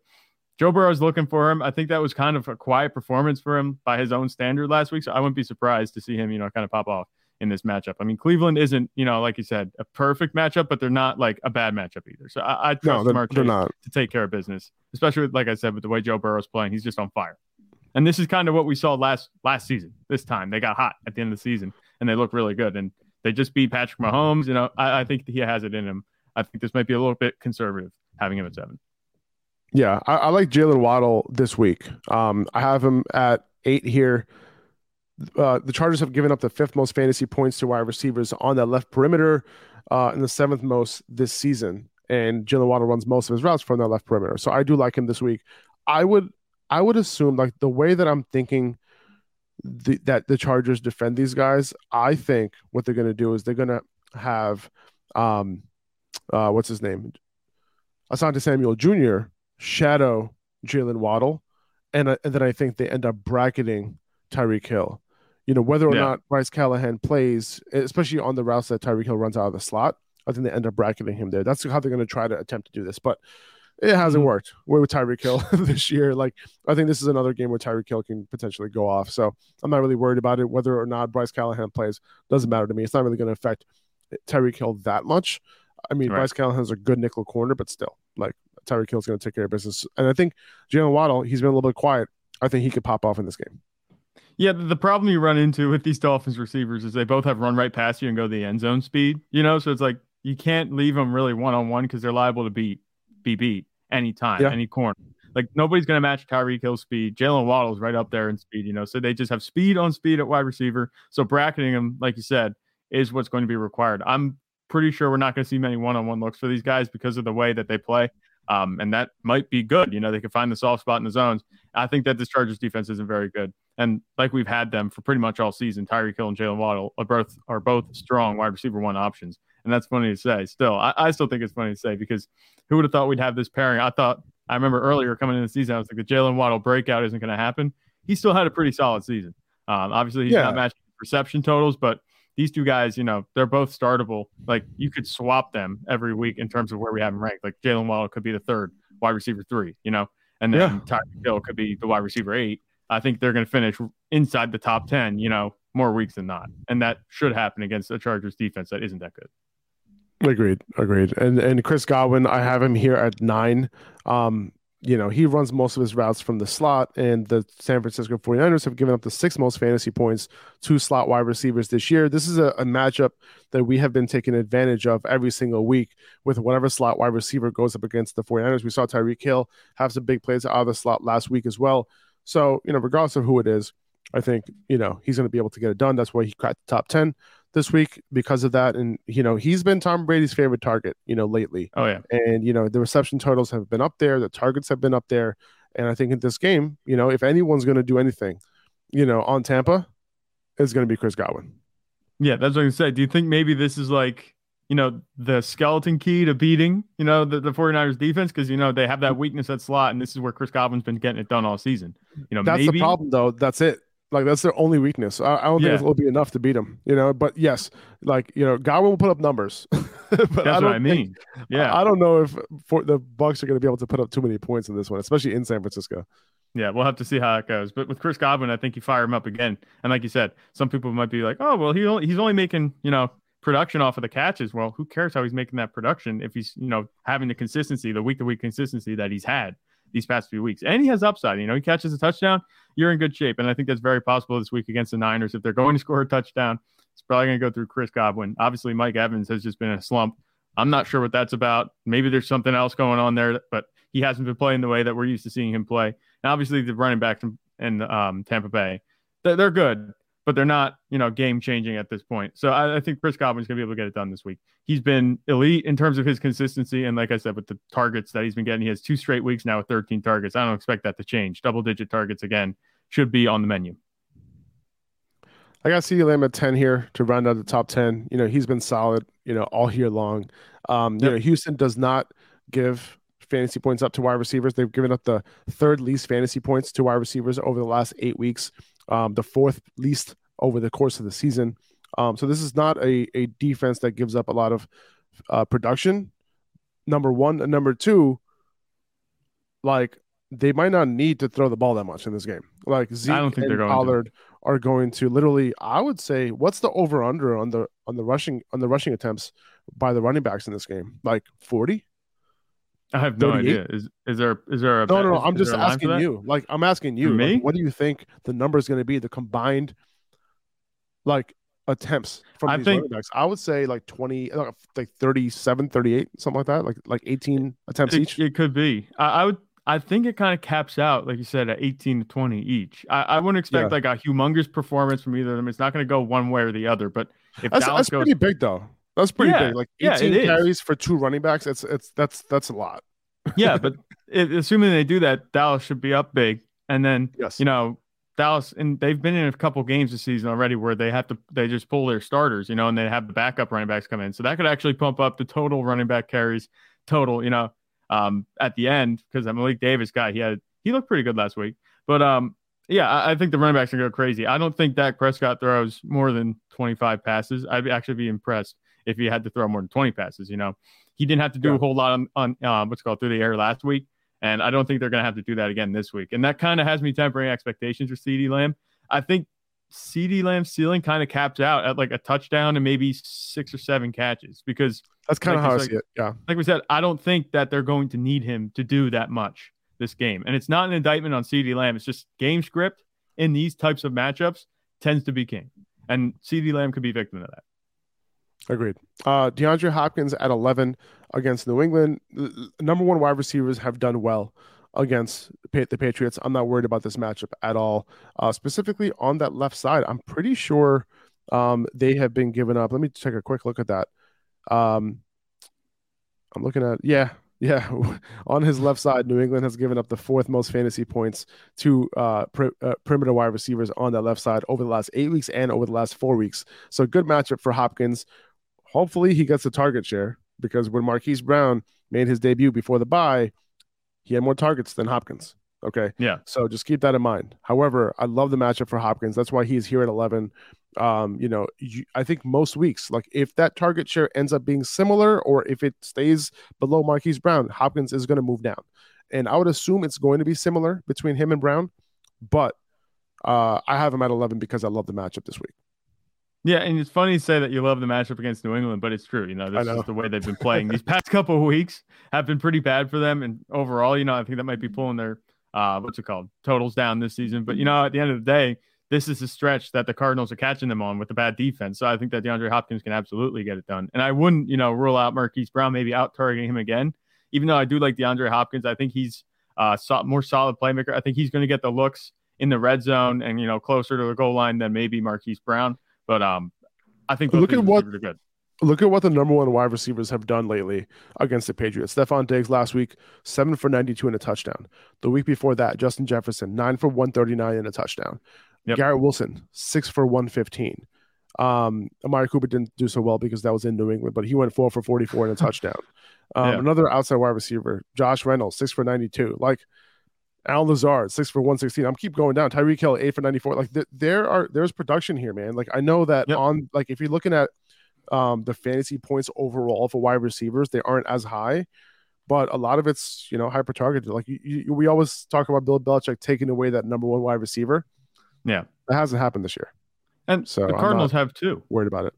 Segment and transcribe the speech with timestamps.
[0.58, 1.62] Joe Burrow's looking for him.
[1.62, 4.70] I think that was kind of a quiet performance for him by his own standard
[4.70, 5.02] last week.
[5.02, 7.08] So I wouldn't be surprised to see him, you know, kind of pop off
[7.40, 7.94] in this matchup.
[8.00, 11.18] I mean, Cleveland isn't, you know, like you said, a perfect matchup, but they're not
[11.18, 12.28] like a bad matchup either.
[12.28, 13.72] So I, I trust no, they're, they're not.
[13.82, 16.46] to take care of business, especially with, like I said, with the way Joe Burrow's
[16.46, 16.72] playing.
[16.72, 17.36] He's just on fire.
[17.96, 19.94] And this is kind of what we saw last last season.
[20.08, 22.54] This time they got hot at the end of the season and they look really
[22.54, 22.76] good.
[22.76, 22.90] And
[23.22, 24.46] they just beat Patrick Mahomes.
[24.46, 26.04] You know, I, I think he has it in him.
[26.36, 28.78] I think this might be a little bit conservative having him at seven.
[29.74, 31.88] Yeah, I, I like Jaylen Waddle this week.
[32.08, 34.24] Um, I have him at eight here.
[35.36, 38.54] Uh, the Chargers have given up the fifth most fantasy points to wide receivers on
[38.54, 39.44] that left perimeter,
[39.90, 41.88] uh, and the seventh most this season.
[42.08, 44.76] And Jaylen Waddle runs most of his routes from that left perimeter, so I do
[44.76, 45.40] like him this week.
[45.88, 46.32] I would,
[46.70, 48.78] I would assume like the way that I'm thinking
[49.64, 51.74] the, that the Chargers defend these guys.
[51.90, 53.82] I think what they're going to do is they're going to
[54.14, 54.70] have,
[55.16, 55.64] um,
[56.32, 57.12] uh, what's his name,
[58.12, 60.34] Asante Samuel Jr shadow
[60.66, 61.42] Jaylen Waddle,
[61.92, 63.98] and, uh, and then I think they end up bracketing
[64.30, 65.00] Tyreek Hill.
[65.46, 66.00] You know, whether or yeah.
[66.00, 69.60] not Bryce Callahan plays, especially on the routes that Tyreek Hill runs out of the
[69.60, 69.96] slot,
[70.26, 71.44] I think they end up bracketing him there.
[71.44, 73.18] That's how they're going to try to attempt to do this, but
[73.82, 74.26] it hasn't mm-hmm.
[74.26, 74.52] worked.
[74.66, 76.14] We're with Tyreek Hill this year.
[76.14, 76.34] Like,
[76.66, 79.10] I think this is another game where Tyreek Hill can potentially go off.
[79.10, 80.48] So I'm not really worried about it.
[80.48, 82.84] Whether or not Bryce Callahan plays doesn't matter to me.
[82.84, 83.64] It's not really going to affect
[84.26, 85.40] Tyreek Hill that much.
[85.90, 86.18] I mean, right.
[86.18, 88.34] Bryce Callahan's a good nickel corner, but still, like,
[88.64, 89.86] Tyreek Hill's going to take care of business.
[89.96, 90.34] And I think
[90.72, 92.08] Jaylen Waddle, he's been a little bit quiet.
[92.40, 93.60] I think he could pop off in this game.
[94.36, 97.54] Yeah, the problem you run into with these Dolphins receivers is they both have run
[97.54, 99.20] right past you and go the end zone speed.
[99.30, 102.12] You know, so it's like you can't leave them really one on one because they're
[102.12, 102.80] liable to beat
[103.22, 104.50] be beat anytime, yeah.
[104.50, 104.96] any corner.
[105.34, 107.16] Like nobody's going to match Tyreek Hill's speed.
[107.16, 108.66] Jaylen Waddle's right up there in speed.
[108.66, 110.90] You know, so they just have speed on speed at wide receiver.
[111.10, 112.54] So bracketing them, like you said,
[112.90, 114.02] is what's going to be required.
[114.04, 116.62] I'm pretty sure we're not going to see many one on one looks for these
[116.62, 118.10] guys because of the way that they play.
[118.48, 119.92] Um, and that might be good.
[119.92, 121.42] You know, they can find the soft spot in the zones.
[121.74, 123.52] I think that this Chargers defense isn't very good.
[123.78, 126.94] And like we've had them for pretty much all season, Tyreek Hill and Jaylen Waddle
[126.98, 129.38] are both are both strong wide receiver one options.
[129.64, 130.44] And that's funny to say.
[130.46, 132.28] Still, I, I still think it's funny to say because
[132.68, 133.80] who would have thought we'd have this pairing?
[133.80, 136.58] I thought I remember earlier coming into the season, I was like the Jaylen Waddle
[136.58, 137.72] breakout isn't going to happen.
[138.06, 139.34] He still had a pretty solid season.
[139.66, 140.42] Um, obviously, he's yeah.
[140.42, 142.00] not matching reception totals, but
[142.36, 144.26] these two guys, you know, they're both startable.
[144.46, 147.44] Like you could swap them every week in terms of where we have them ranked.
[147.44, 150.08] Like Jaylen Waddle could be the third wide receiver three, you know,
[150.40, 150.80] and then yeah.
[150.98, 152.62] Tyreek Hill could be the wide receiver eight.
[152.90, 153.78] I think they're going to finish
[154.10, 156.48] inside the top 10, you know, more weeks than not.
[156.68, 159.28] And that should happen against a Chargers defense that isn't that good.
[160.28, 160.62] Agreed.
[160.78, 161.16] Agreed.
[161.18, 163.68] And and Chris Godwin, I have him here at nine.
[164.06, 164.52] Um,
[164.86, 168.18] you know, he runs most of his routes from the slot, and the San Francisco
[168.18, 170.28] 49ers have given up the sixth most fantasy points
[170.60, 172.10] to slot wide receivers this year.
[172.10, 173.12] This is a, a, matchup
[173.52, 175.92] that we have been taking advantage of every single week
[176.24, 178.62] with whatever slot wide receiver goes up against the 49ers.
[178.62, 181.58] We saw Tyreek Hill have some big plays out of the slot last week as
[181.58, 181.88] well.
[182.24, 183.72] So, you know, regardless of who it is,
[184.12, 185.96] I think, you know, he's going to be able to get it done.
[185.96, 187.14] That's why he cracked the top 10.
[187.54, 188.76] This week because of that.
[188.76, 191.70] And, you know, he's been Tom Brady's favorite target, you know, lately.
[191.74, 192.00] Oh, yeah.
[192.10, 195.06] And, you know, the reception totals have been up there, the targets have been up
[195.08, 195.36] there.
[195.76, 198.38] And I think in this game, you know, if anyone's going to do anything,
[198.90, 199.88] you know, on Tampa,
[200.58, 201.54] it's going to be Chris Godwin.
[202.20, 202.94] Yeah, that's what I said.
[202.94, 204.34] Do you think maybe this is like,
[204.68, 208.30] you know, the skeleton key to beating, you know, the, the 49ers defense?
[208.30, 210.84] Because, you know, they have that weakness at slot, and this is where Chris Godwin's
[210.84, 211.96] been getting it done all season.
[212.30, 213.32] You know, that's maybe, the problem, though.
[213.32, 213.80] That's it.
[214.14, 215.20] Like that's their only weakness.
[215.20, 215.70] I, I don't Yeah.
[215.70, 216.80] think it will be enough to beat them.
[216.86, 217.70] You know, but yes,
[218.02, 219.66] like you know, Godwin will put up numbers.
[219.72, 221.14] but That's I what I think- mean.
[221.50, 221.72] Yeah.
[221.72, 222.34] I, I don't know if
[222.66, 224.76] for the Bucs are going to be able to put up too many points in
[224.76, 226.06] this one, especially in San Francisco.
[226.54, 227.72] Yeah, we'll have to see how it goes.
[227.72, 229.58] But with Chris Godwin, I think you fire him up again.
[229.82, 232.32] And like you said, some people might be like, "Oh, well, he only, he's only
[232.32, 233.10] making you know
[233.42, 236.52] production off of the catches." Well, who cares how he's making that production if he's
[236.56, 239.56] you know having the consistency, the week to week consistency that he's had
[239.94, 241.40] these past few weeks, and he has upside.
[241.40, 242.42] You know, he catches a touchdown,
[242.76, 245.34] you're in good shape, and I think that's very possible this week against the Niners
[245.34, 246.58] if they're going to score a touchdown.
[246.92, 248.36] It's probably going to go through Chris Godwin.
[248.38, 250.16] Obviously, Mike Evans has just been in a slump.
[250.56, 251.70] I'm not sure what that's about.
[251.86, 254.94] Maybe there's something else going on there, but he hasn't been playing the way that
[254.94, 255.86] we're used to seeing him play.
[255.86, 258.80] And obviously, the running backs in, in um, Tampa Bay,
[259.22, 259.92] they're, they're good,
[260.26, 262.32] but they're not, you know, game changing at this point.
[262.36, 264.24] So I, I think Chris Godwin's going to be able to get it done this
[264.24, 264.38] week.
[264.64, 268.12] He's been elite in terms of his consistency, and like I said, with the targets
[268.12, 270.36] that he's been getting, he has two straight weeks now with 13 targets.
[270.36, 271.42] I don't expect that to change.
[271.42, 272.56] Double digit targets again
[272.88, 273.76] should be on the menu.
[275.66, 278.08] I got CeeDee Lamb at 10 here to round out the top 10.
[278.10, 280.28] You know, he's been solid, you know, all year long.
[280.68, 281.12] Um, you Yep.
[281.12, 282.10] know, Houston does not
[282.50, 282.98] give
[283.30, 284.52] fantasy points up to wide receivers.
[284.54, 288.18] They've given up the third least fantasy points to wide receivers over the last eight
[288.18, 288.52] weeks,
[288.88, 291.56] um, the fourth least over the course of the season.
[291.96, 294.66] Um, so this is not a, a defense that gives up a lot of
[295.30, 296.10] uh, production.
[296.86, 297.40] Number one.
[297.40, 298.20] And number two,
[299.62, 299.98] like
[300.30, 302.42] they might not need to throw the ball that much in this game.
[302.66, 303.74] Like Zeke don't think and they're going to.
[303.74, 304.12] Pollard
[304.42, 305.52] are going to literally.
[305.60, 308.92] I would say, what's the over under on the on the rushing on the rushing
[308.92, 309.32] attempts
[309.76, 310.98] by the running backs in this game?
[311.04, 311.86] Like forty?
[312.92, 313.50] I have no 38?
[313.50, 313.66] idea.
[313.70, 315.18] Is is there is there a No, no, no.
[315.20, 316.22] I'm just there a line for asking you.
[316.26, 317.10] Like I'm asking you.
[317.10, 317.34] Me?
[317.34, 318.98] like, what do you think the number is going to be?
[318.98, 319.74] The combined,
[321.04, 321.34] like
[321.66, 323.08] attempts from I these think- running backs.
[323.14, 326.64] I would say like 20, uh, like 37, 38, something like that.
[326.64, 328.18] Like like 18 attempts It, each.
[328.18, 328.88] it could be.
[328.98, 329.38] I, I would.
[329.66, 332.84] I think it kind of caps out, like you said, at 18 to 20 each.
[332.90, 333.74] I, I wouldn't expect Yeah.
[333.74, 335.48] like a humongous performance from either of them.
[335.48, 336.90] It's not going to go one way or the other.
[336.90, 337.08] But
[337.42, 338.64] if That's, Dallas that's goes, pretty big though.
[338.96, 339.56] That's pretty Yeah, big.
[339.56, 340.26] Like 18 it is.
[340.26, 341.46] carries for two running backs.
[341.46, 342.82] It's it's that's that's a lot.
[343.36, 343.74] yeah, but
[344.08, 346.40] it, assuming they do that, Dallas should be up big.
[346.68, 347.38] And then Yes.
[347.38, 347.78] you know
[348.16, 351.18] Dallas, and they've been in a couple games this season already where they have to
[351.32, 354.00] they just pull their starters, you know, and they have the backup running backs come
[354.00, 354.12] in.
[354.12, 356.48] So that could actually pump up the total running back carries
[356.86, 357.52] total, you know,
[357.90, 361.16] um, at the end because that Malik Davis guy, he had he looked pretty good
[361.16, 361.56] last week.
[361.86, 362.36] But um,
[362.68, 364.26] yeah, I, I think the running backs are going to go crazy.
[364.26, 367.44] I don't think Dak Prescott throws more than 25 passes.
[367.50, 368.54] I'd actually be impressed
[368.86, 370.28] if he had to throw more than 20 passes.
[370.30, 370.56] You know,
[370.96, 371.54] he didn't have to do Yeah.
[371.56, 373.86] a whole lot on, on uh, what's called through the air last week.
[374.22, 376.08] And I don't think they're going to have to do that again this week.
[376.12, 378.56] And that kind of has me tempering expectations for CeeDee Lamb.
[378.90, 379.26] I think
[379.72, 383.58] CeeDee Lamb's ceiling kind of caps out at like a touchdown and maybe six or
[383.58, 385.84] seven catches because, That's kind of Like how I it's see it.
[385.96, 386.12] Yeah.
[386.28, 389.10] like we said, I don't think that they're going to need him to do that
[389.10, 390.22] much this game.
[390.26, 391.76] And it's not an indictment on CeeDee Lamb.
[391.76, 392.82] It's just game script
[393.18, 394.46] in these types of matchups
[394.80, 395.50] tends to be king.
[395.88, 397.42] And CeeDee Lamb could be victim to that.
[398.48, 398.76] Agreed.
[399.06, 400.76] Uh, DeAndre Hopkins at 11
[401.14, 402.00] against New England.
[402.60, 404.34] Number one wide receivers have done well
[404.74, 406.18] against the Patriots.
[406.22, 407.86] I'm not worried about this matchup at all.
[408.18, 410.86] Uh, specifically on that left side, I'm pretty sure
[411.32, 412.72] um, they have been given up.
[412.72, 413.88] Let me take a quick look at that.
[414.50, 415.00] Um,
[416.36, 417.10] I'm looking at, yeah,
[417.44, 417.70] yeah.
[418.26, 421.26] on his left side, New England has given up the fourth most fantasy points
[421.58, 425.10] to uh, per, uh, perimeter wide receivers on that left side over the last eight
[425.10, 426.44] weeks and over the last four weeks.
[426.70, 428.06] So good matchup for Hopkins.
[428.72, 432.86] Hopefully he gets the target share because when Marquise Brown made his debut before the
[432.86, 433.30] bye,
[434.04, 435.36] he had more targets than Hopkins.
[435.62, 435.92] Okay.
[435.98, 436.18] Yeah.
[436.24, 437.36] So just keep that in mind.
[437.42, 439.16] However, I love the matchup for Hopkins.
[439.16, 440.30] That's why he's here at 11.
[440.78, 444.44] Um, you know, you, I think most weeks, like if that target share ends up
[444.44, 448.62] being similar or if it stays below Marquise Brown, Hopkins is going to move down.
[449.10, 451.70] And I would assume it's going to be similar between him and Brown,
[452.28, 452.56] but
[453.24, 455.52] uh, I have him at 11 because I love the matchup this week.
[456.46, 458.92] Yeah, and it's funny to say that you love the matchup against New England, but
[458.92, 459.26] it's true.
[459.26, 459.80] You know, this know.
[459.80, 460.68] is the way they've been playing.
[460.68, 461.82] These past couple of weeks
[462.12, 464.68] have been pretty bad for them, and overall, you know, I think that might be
[464.68, 465.20] pulling their
[465.54, 467.44] uh, what's it called totals down this season.
[467.44, 468.58] But you know, at the end of the day,
[468.90, 471.78] this is a stretch that the Cardinals are catching them on with the bad defense.
[471.78, 473.88] So I think that DeAndre Hopkins can absolutely get it done.
[473.94, 476.92] And I wouldn't, you know, rule out Marquise Brown maybe out targeting him again.
[477.32, 479.24] Even though I do like DeAndre Hopkins, I think he's
[479.56, 480.92] uh more solid playmaker.
[480.94, 483.58] I think he's going to get the looks in the red zone and you know
[483.60, 485.78] closer to the goal line than maybe Marquise Brown.
[486.06, 486.52] But um,
[487.08, 488.18] I think Look at what- receivers are good.
[488.62, 490.86] Look at what the number one wide receivers have done lately
[491.18, 491.92] against the Patriots.
[491.92, 492.94] Stefon Diggs last week,
[493.24, 494.68] seven for 92 and a touchdown.
[495.02, 498.20] The week before that, Justin Jefferson, nine for 139 and a touchdown.
[498.66, 498.76] Yep.
[498.78, 500.86] Garrett Wilson, six for 115.
[501.38, 504.34] Um, Amari Cooper didn't do so well because that was in New England, but he
[504.34, 505.74] went four for 44 and a touchdown.
[506.34, 506.58] Um, Yeah.
[506.58, 509.36] Another outside wide receiver, Josh Reynolds, six for 92.
[509.40, 509.60] Like
[510.46, 511.84] Allen Lazard, six for 116.
[511.84, 512.50] I'm keep going down.
[512.50, 513.56] Tyreek Hill, eight for 94.
[513.56, 515.52] Like th- there are there's production here, man.
[515.54, 516.38] Like I know that Yep.
[516.38, 517.50] on like if you're looking at
[518.12, 521.64] um the fantasy points overall for wide receivers, they aren't as high,
[522.28, 524.08] but a lot of it's you know hyper targeted.
[524.10, 527.40] Like you, you, we always talk about Bill Belichick taking away that number one wide
[527.40, 527.86] receiver.
[528.44, 528.64] Yeah.
[528.88, 529.72] That hasn't happened this year.
[530.28, 531.62] And So the Cardinals have two.
[531.68, 532.14] Worried about it.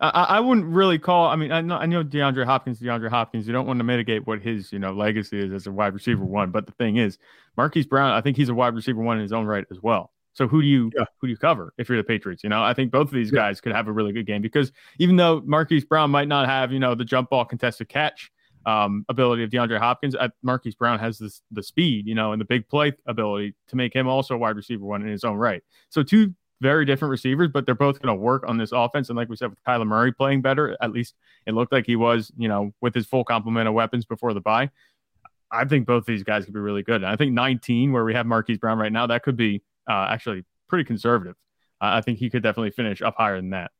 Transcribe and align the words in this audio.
I, 0.00 0.08
I 0.10 0.22
I 0.36 0.40
wouldn't 0.40 0.66
really 0.66 0.98
call. 0.98 1.26
I 1.28 1.36
mean, 1.36 1.52
I 1.52 1.60
know, 1.62 1.76
I 1.76 1.86
know 1.86 2.04
DeAndre 2.04 2.44
Hopkins, 2.44 2.80
DeAndre 2.80 3.08
Hopkins. 3.08 3.46
You 3.46 3.52
don't 3.54 3.66
want 3.66 3.78
to 3.78 3.84
mitigate 3.84 4.26
what 4.26 4.40
his 4.42 4.72
you 4.72 4.78
know 4.78 4.92
legacy 4.92 5.38
is 5.38 5.52
as 5.52 5.66
a 5.66 5.72
wide 5.72 5.94
receiver 5.94 6.24
one. 6.24 6.50
But 6.50 6.66
the 6.66 6.72
thing 6.72 6.96
is, 6.96 7.18
Marquise 7.56 7.86
Brown, 7.86 8.10
I 8.12 8.20
think 8.20 8.36
he's 8.36 8.50
a 8.50 8.54
wide 8.54 8.74
receiver 8.74 9.00
one 9.00 9.16
in 9.16 9.22
his 9.22 9.32
own 9.32 9.46
right 9.46 9.64
as 9.70 9.80
well. 9.82 10.12
So 10.34 10.46
who 10.46 10.60
do 10.60 10.68
you 10.68 10.90
Yeah. 10.94 11.04
who 11.20 11.28
do 11.28 11.30
you 11.30 11.38
cover 11.38 11.72
if 11.78 11.88
you're 11.88 11.96
the 11.96 12.04
Patriots? 12.04 12.44
You 12.44 12.50
know, 12.50 12.62
I 12.62 12.74
think 12.74 12.90
both 12.92 13.08
of 13.08 13.14
these 13.14 13.32
Yeah. 13.32 13.38
guys 13.40 13.60
could 13.62 13.72
have 13.72 13.88
a 13.88 13.92
really 13.92 14.12
good 14.12 14.26
game 14.26 14.42
because 14.42 14.70
even 14.98 15.16
though 15.16 15.40
Marquise 15.46 15.84
Brown 15.86 16.10
might 16.10 16.28
not 16.28 16.46
have 16.46 16.72
you 16.72 16.78
know 16.78 16.94
the 16.94 17.04
jump 17.06 17.30
ball 17.30 17.46
contested 17.46 17.88
catch 17.88 18.30
um, 18.66 19.06
ability 19.08 19.44
of 19.44 19.50
DeAndre 19.50 19.78
Hopkins, 19.78 20.14
uh, 20.16 20.28
Marquise 20.42 20.74
Brown 20.74 20.98
has 20.98 21.18
this 21.18 21.40
the 21.52 21.62
speed, 21.62 22.06
you 22.06 22.14
know, 22.14 22.32
and 22.32 22.40
the 22.40 22.44
big 22.44 22.68
play 22.68 22.92
ability 23.06 23.54
to 23.68 23.76
make 23.76 23.94
him 23.94 24.08
also 24.08 24.34
a 24.34 24.38
wide 24.38 24.56
receiver 24.56 24.84
one 24.84 25.02
in 25.02 25.08
his 25.08 25.24
own 25.24 25.36
right. 25.36 25.62
So 25.88 26.02
two 26.02 26.34
very 26.60 26.84
different 26.84 27.10
receivers, 27.10 27.50
but 27.52 27.64
they're 27.64 27.74
both 27.74 28.00
going 28.00 28.14
to 28.14 28.20
work 28.20 28.44
on 28.48 28.58
this 28.58 28.72
offense. 28.72 29.08
And 29.08 29.16
like 29.16 29.28
we 29.28 29.36
said, 29.36 29.50
with 29.50 29.62
Kyler 29.62 29.86
Murray 29.86 30.12
playing 30.12 30.42
better, 30.42 30.76
at 30.80 30.90
least 30.90 31.14
it 31.46 31.54
looked 31.54 31.72
like 31.72 31.86
he 31.86 31.96
was, 31.96 32.32
you 32.36 32.48
know, 32.48 32.72
with 32.80 32.94
his 32.94 33.06
full 33.06 33.24
complement 33.24 33.68
of 33.68 33.74
weapons 33.74 34.04
before 34.04 34.34
the 34.34 34.40
bye. 34.40 34.70
I 35.50 35.64
think 35.64 35.86
both 35.86 36.06
these 36.06 36.24
guys 36.24 36.44
could 36.44 36.54
be 36.54 36.60
really 36.60 36.82
good. 36.82 36.96
And 36.96 37.06
I 37.06 37.14
think 37.14 37.32
19, 37.32 37.92
where 37.92 38.04
we 38.04 38.14
have 38.14 38.26
Marquise 38.26 38.58
Brown 38.58 38.78
right 38.78 38.90
now, 38.90 39.06
that 39.06 39.22
could 39.22 39.36
be 39.36 39.62
uh, 39.88 40.08
actually 40.10 40.44
pretty 40.68 40.84
conservative. 40.84 41.36
Uh, 41.80 41.92
I 41.92 42.00
think 42.00 42.18
he 42.18 42.30
could 42.30 42.42
definitely 42.42 42.70
finish 42.70 43.00
up 43.00 43.14
higher 43.16 43.36
than 43.36 43.50
that. 43.50 43.70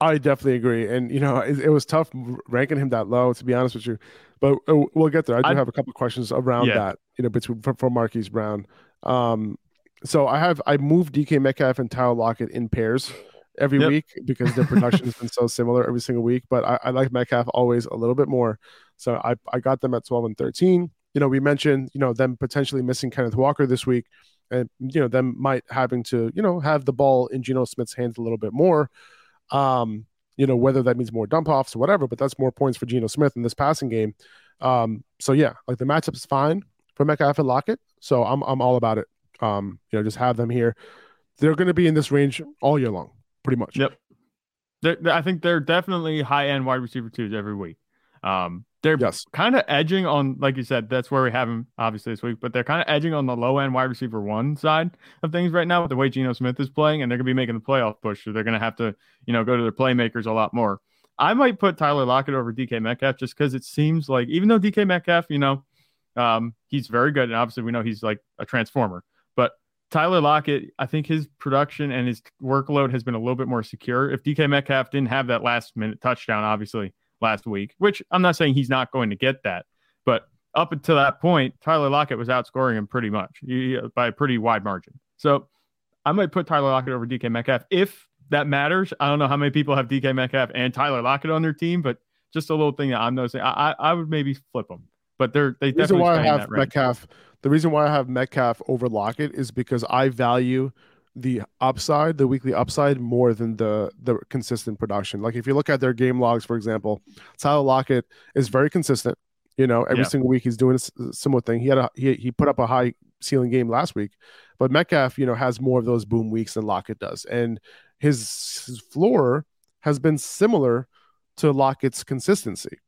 I 0.00 0.18
definitely 0.18 0.56
agree, 0.56 0.86
and 0.88 1.10
you 1.10 1.20
know 1.20 1.38
it, 1.38 1.58
it 1.58 1.70
was 1.70 1.86
tough 1.86 2.10
ranking 2.48 2.78
him 2.78 2.90
that 2.90 3.08
low, 3.08 3.32
to 3.32 3.44
be 3.44 3.54
honest 3.54 3.74
with 3.76 3.86
you. 3.86 3.98
But 4.40 4.58
uh, 4.68 4.76
we'll 4.94 5.08
get 5.08 5.24
there. 5.26 5.36
I 5.36 5.40
do 5.42 5.48
I'd- 5.48 5.56
have 5.56 5.68
a 5.68 5.72
couple 5.72 5.92
questions 5.94 6.30
around 6.30 6.66
Yeah. 6.66 6.74
that, 6.74 6.98
you 7.18 7.22
know, 7.22 7.30
between 7.30 7.62
for, 7.62 7.72
for 7.74 7.88
Marquise 7.88 8.28
Brown. 8.28 8.66
Um, 9.04 9.56
so 10.04 10.26
I 10.28 10.38
have 10.38 10.60
I 10.66 10.76
moved 10.76 11.14
DK 11.14 11.40
Metcalf 11.40 11.78
and 11.78 11.90
Tyler 11.90 12.12
Lockett 12.14 12.50
in 12.50 12.68
pairs 12.68 13.10
every 13.58 13.80
Yep. 13.80 13.88
week 13.88 14.04
because 14.26 14.54
their 14.54 14.66
production 14.66 15.06
has 15.06 15.14
been 15.14 15.28
so 15.28 15.46
similar 15.58 15.86
every 15.88 16.00
single 16.00 16.22
week. 16.22 16.44
But 16.50 16.64
I, 16.64 16.78
I 16.84 16.90
like 16.90 17.10
Metcalf 17.12 17.46
always 17.54 17.86
a 17.86 17.94
little 17.94 18.14
bit 18.14 18.28
more, 18.28 18.58
so 18.98 19.14
I 19.24 19.36
I 19.52 19.60
got 19.60 19.80
them 19.80 19.94
at 19.94 20.04
twelve 20.06 20.26
and 20.26 20.36
thirteen. 20.36 20.90
You 21.14 21.20
know, 21.20 21.28
we 21.28 21.40
mentioned 21.40 21.88
you 21.94 22.00
know 22.00 22.12
them 22.12 22.36
potentially 22.36 22.82
missing 22.82 23.10
Kenneth 23.10 23.34
Walker 23.36 23.66
this 23.66 23.86
week, 23.86 24.04
and 24.50 24.68
you 24.78 25.00
know 25.00 25.08
them 25.08 25.34
might 25.38 25.64
having 25.70 26.02
to 26.04 26.30
you 26.34 26.42
know 26.42 26.60
have 26.60 26.84
the 26.84 26.92
ball 26.92 27.28
in 27.28 27.42
Geno 27.42 27.64
Smith's 27.64 27.94
hands 27.94 28.18
a 28.18 28.20
little 28.20 28.36
bit 28.36 28.52
more. 28.52 28.90
Um, 29.50 30.06
you 30.36 30.46
know, 30.46 30.56
whether 30.56 30.82
that 30.82 30.96
means 30.96 31.12
more 31.12 31.26
dump 31.26 31.48
offs 31.48 31.74
or 31.74 31.78
whatever, 31.78 32.06
but 32.06 32.18
that's 32.18 32.38
more 32.38 32.52
points 32.52 32.76
for 32.76 32.86
Geno 32.86 33.06
Smith 33.06 33.36
in 33.36 33.42
this 33.42 33.54
passing 33.54 33.88
game. 33.88 34.14
Um, 34.60 35.04
so 35.20 35.32
yeah, 35.32 35.54
like 35.66 35.78
the 35.78 35.84
matchup 35.84 36.14
is 36.14 36.26
fine 36.26 36.62
for 36.94 37.04
Metcalf 37.04 37.38
and 37.38 37.48
Lockett. 37.48 37.80
So 38.00 38.24
I'm 38.24 38.42
I'm 38.42 38.60
all 38.60 38.76
about 38.76 38.98
it. 38.98 39.06
Um, 39.40 39.78
you 39.90 39.98
know, 39.98 40.02
just 40.02 40.16
have 40.16 40.36
them 40.36 40.50
here. 40.50 40.76
They're 41.38 41.54
going 41.54 41.68
to 41.68 41.74
be 41.74 41.86
in 41.86 41.94
this 41.94 42.10
range 42.10 42.42
all 42.62 42.78
year 42.78 42.90
long, 42.90 43.10
pretty 43.42 43.58
much. 43.58 43.76
Yep. 43.76 43.92
They're, 44.82 44.96
I 45.10 45.22
think 45.22 45.42
they're 45.42 45.60
definitely 45.60 46.22
high 46.22 46.48
end 46.48 46.66
wide 46.66 46.76
receiver 46.76 47.10
twos 47.10 47.34
every 47.34 47.54
week. 47.54 47.76
Um, 48.22 48.64
they're 48.86 48.96
Yes. 48.98 49.24
kind 49.32 49.56
of 49.56 49.64
edging 49.68 50.06
on, 50.06 50.36
like 50.38 50.56
you 50.56 50.62
said, 50.62 50.88
that's 50.88 51.10
where 51.10 51.22
we 51.24 51.30
have 51.32 51.48
them 51.48 51.66
obviously 51.76 52.12
this 52.12 52.22
week, 52.22 52.38
but 52.40 52.52
they're 52.52 52.64
kind 52.64 52.80
of 52.80 52.86
edging 52.88 53.12
on 53.14 53.26
the 53.26 53.36
low 53.36 53.58
end 53.58 53.74
wide 53.74 53.84
receiver 53.84 54.20
one 54.20 54.56
side 54.56 54.90
of 55.22 55.32
things 55.32 55.52
right 55.52 55.66
now 55.66 55.82
with 55.82 55.90
the 55.90 55.96
way 55.96 56.08
Geno 56.08 56.32
Smith 56.32 56.58
is 56.60 56.70
playing, 56.70 57.02
and 57.02 57.10
they're 57.10 57.18
going 57.18 57.26
to 57.26 57.30
be 57.30 57.34
making 57.34 57.56
the 57.56 57.60
playoff 57.60 58.00
push. 58.00 58.24
So 58.24 58.32
they're 58.32 58.44
going 58.44 58.54
to 58.58 58.64
have 58.64 58.76
to, 58.76 58.94
you 59.26 59.32
know, 59.32 59.44
go 59.44 59.56
to 59.56 59.62
their 59.62 59.72
playmakers 59.72 60.26
a 60.26 60.32
lot 60.32 60.54
more. 60.54 60.80
I 61.18 61.34
might 61.34 61.58
put 61.58 61.78
Tyler 61.78 62.04
Lockett 62.04 62.34
over 62.34 62.52
DK 62.52 62.80
Metcalf 62.80 63.16
just 63.18 63.36
because 63.36 63.54
it 63.54 63.64
seems 63.64 64.08
like, 64.08 64.28
even 64.28 64.48
though 64.48 64.58
DK 64.58 64.86
Metcalf, 64.86 65.26
you 65.30 65.38
know, 65.38 65.64
um, 66.14 66.54
he's 66.68 66.86
very 66.86 67.10
good, 67.10 67.24
and 67.24 67.34
obviously 67.34 67.62
we 67.62 67.72
know 67.72 67.82
he's 67.82 68.02
like 68.02 68.20
a 68.38 68.46
transformer, 68.46 69.02
but 69.34 69.52
Tyler 69.90 70.20
Lockett, 70.20 70.70
I 70.78 70.86
think 70.86 71.06
his 71.06 71.26
production 71.38 71.90
and 71.90 72.06
his 72.06 72.22
workload 72.42 72.92
has 72.92 73.02
been 73.02 73.14
a 73.14 73.18
little 73.18 73.34
bit 73.34 73.48
more 73.48 73.62
secure. 73.62 74.10
If 74.10 74.22
DK 74.22 74.48
Metcalf 74.48 74.90
didn't 74.90 75.08
have 75.08 75.26
that 75.28 75.42
last 75.42 75.76
minute 75.76 76.00
touchdown, 76.00 76.44
obviously 76.44 76.92
last 77.20 77.46
week, 77.46 77.74
which 77.78 78.02
I'm 78.10 78.22
not 78.22 78.36
saying 78.36 78.54
he's 78.54 78.68
not 78.68 78.90
going 78.92 79.10
to 79.10 79.16
get 79.16 79.42
that, 79.44 79.66
but 80.04 80.28
up 80.54 80.72
until 80.72 80.96
that 80.96 81.20
point, 81.20 81.54
Tyler 81.62 81.90
Lockett 81.90 82.18
was 82.18 82.28
outscoring 82.28 82.76
him 82.76 82.86
pretty 82.86 83.10
much 83.10 83.38
he- 83.40 83.78
by 83.94 84.08
a 84.08 84.12
pretty 84.12 84.38
wide 84.38 84.64
margin. 84.64 84.98
So 85.16 85.48
I 86.04 86.12
might 86.12 86.32
put 86.32 86.46
Tyler 86.46 86.70
Lockett 86.70 86.92
over 86.92 87.06
DK 87.06 87.30
Metcalf 87.30 87.64
if 87.70 88.06
that 88.30 88.46
matters. 88.46 88.92
I 88.98 89.08
don't 89.08 89.18
know 89.18 89.28
how 89.28 89.36
many 89.36 89.50
people 89.50 89.76
have 89.76 89.88
DK 89.88 90.14
Metcalf 90.14 90.50
and 90.54 90.72
Tyler 90.72 91.02
Lockett 91.02 91.30
on 91.30 91.42
their 91.42 91.52
team, 91.52 91.82
but 91.82 91.98
just 92.32 92.50
a 92.50 92.54
little 92.54 92.72
thing 92.72 92.90
that 92.90 93.00
I'm 93.00 93.14
noticing. 93.14 93.40
I 93.40 93.70
I, 93.70 93.74
I 93.78 93.92
would 93.92 94.08
maybe 94.08 94.34
flip 94.52 94.68
them, 94.68 94.84
but 95.18 95.32
they're 95.32 95.56
they 95.60 95.72
The 95.72 95.82
reason 95.82 95.98
definitely 95.98 96.02
why 96.02 96.18
I 96.18 96.22
have. 96.22 96.50
Metcalf, 96.50 97.06
the 97.42 97.50
reason 97.50 97.70
why 97.70 97.86
I 97.86 97.90
have 97.90 98.08
Metcalf 98.08 98.60
over 98.68 98.88
Lockett 98.88 99.34
is 99.34 99.50
because 99.50 99.84
I 99.84 100.08
value 100.08 100.70
the 101.18 101.42
upside, 101.60 102.18
the 102.18 102.28
weekly 102.28 102.52
upside, 102.52 103.00
more 103.00 103.32
than 103.34 103.56
the 103.56 103.90
the 104.02 104.18
consistent 104.28 104.78
production. 104.78 105.22
Like 105.22 105.34
if 105.34 105.46
you 105.46 105.54
look 105.54 105.70
at 105.70 105.80
their 105.80 105.94
game 105.94 106.20
logs, 106.20 106.44
for 106.44 106.56
example, 106.56 107.02
Tyler 107.38 107.62
Lockett 107.62 108.04
is 108.34 108.48
very 108.48 108.68
consistent. 108.70 109.16
You 109.56 109.66
know, 109.66 109.84
every 109.84 110.04
Yeah. 110.04 110.08
single 110.08 110.28
week 110.28 110.42
he's 110.44 110.58
doing 110.58 110.76
a 110.76 111.12
similar 111.12 111.40
thing. 111.40 111.60
He 111.60 111.68
had 111.68 111.78
a 111.78 111.90
he, 111.94 112.14
he 112.14 112.30
put 112.30 112.48
up 112.48 112.58
a 112.58 112.66
high 112.66 112.92
ceiling 113.22 113.50
game 113.50 113.68
last 113.70 113.94
week, 113.94 114.12
but 114.58 114.70
Metcalf, 114.70 115.18
you 115.18 115.24
know, 115.24 115.34
has 115.34 115.58
more 115.60 115.78
of 115.78 115.86
those 115.86 116.04
boom 116.04 116.30
weeks 116.30 116.54
than 116.54 116.66
Lockett 116.66 116.98
does, 116.98 117.24
and 117.24 117.58
his 117.98 118.18
his 118.66 118.78
floor 118.80 119.46
has 119.80 119.98
been 119.98 120.18
similar 120.18 120.86
to 121.38 121.50
Lockett's 121.50 122.04
consistency. 122.04 122.78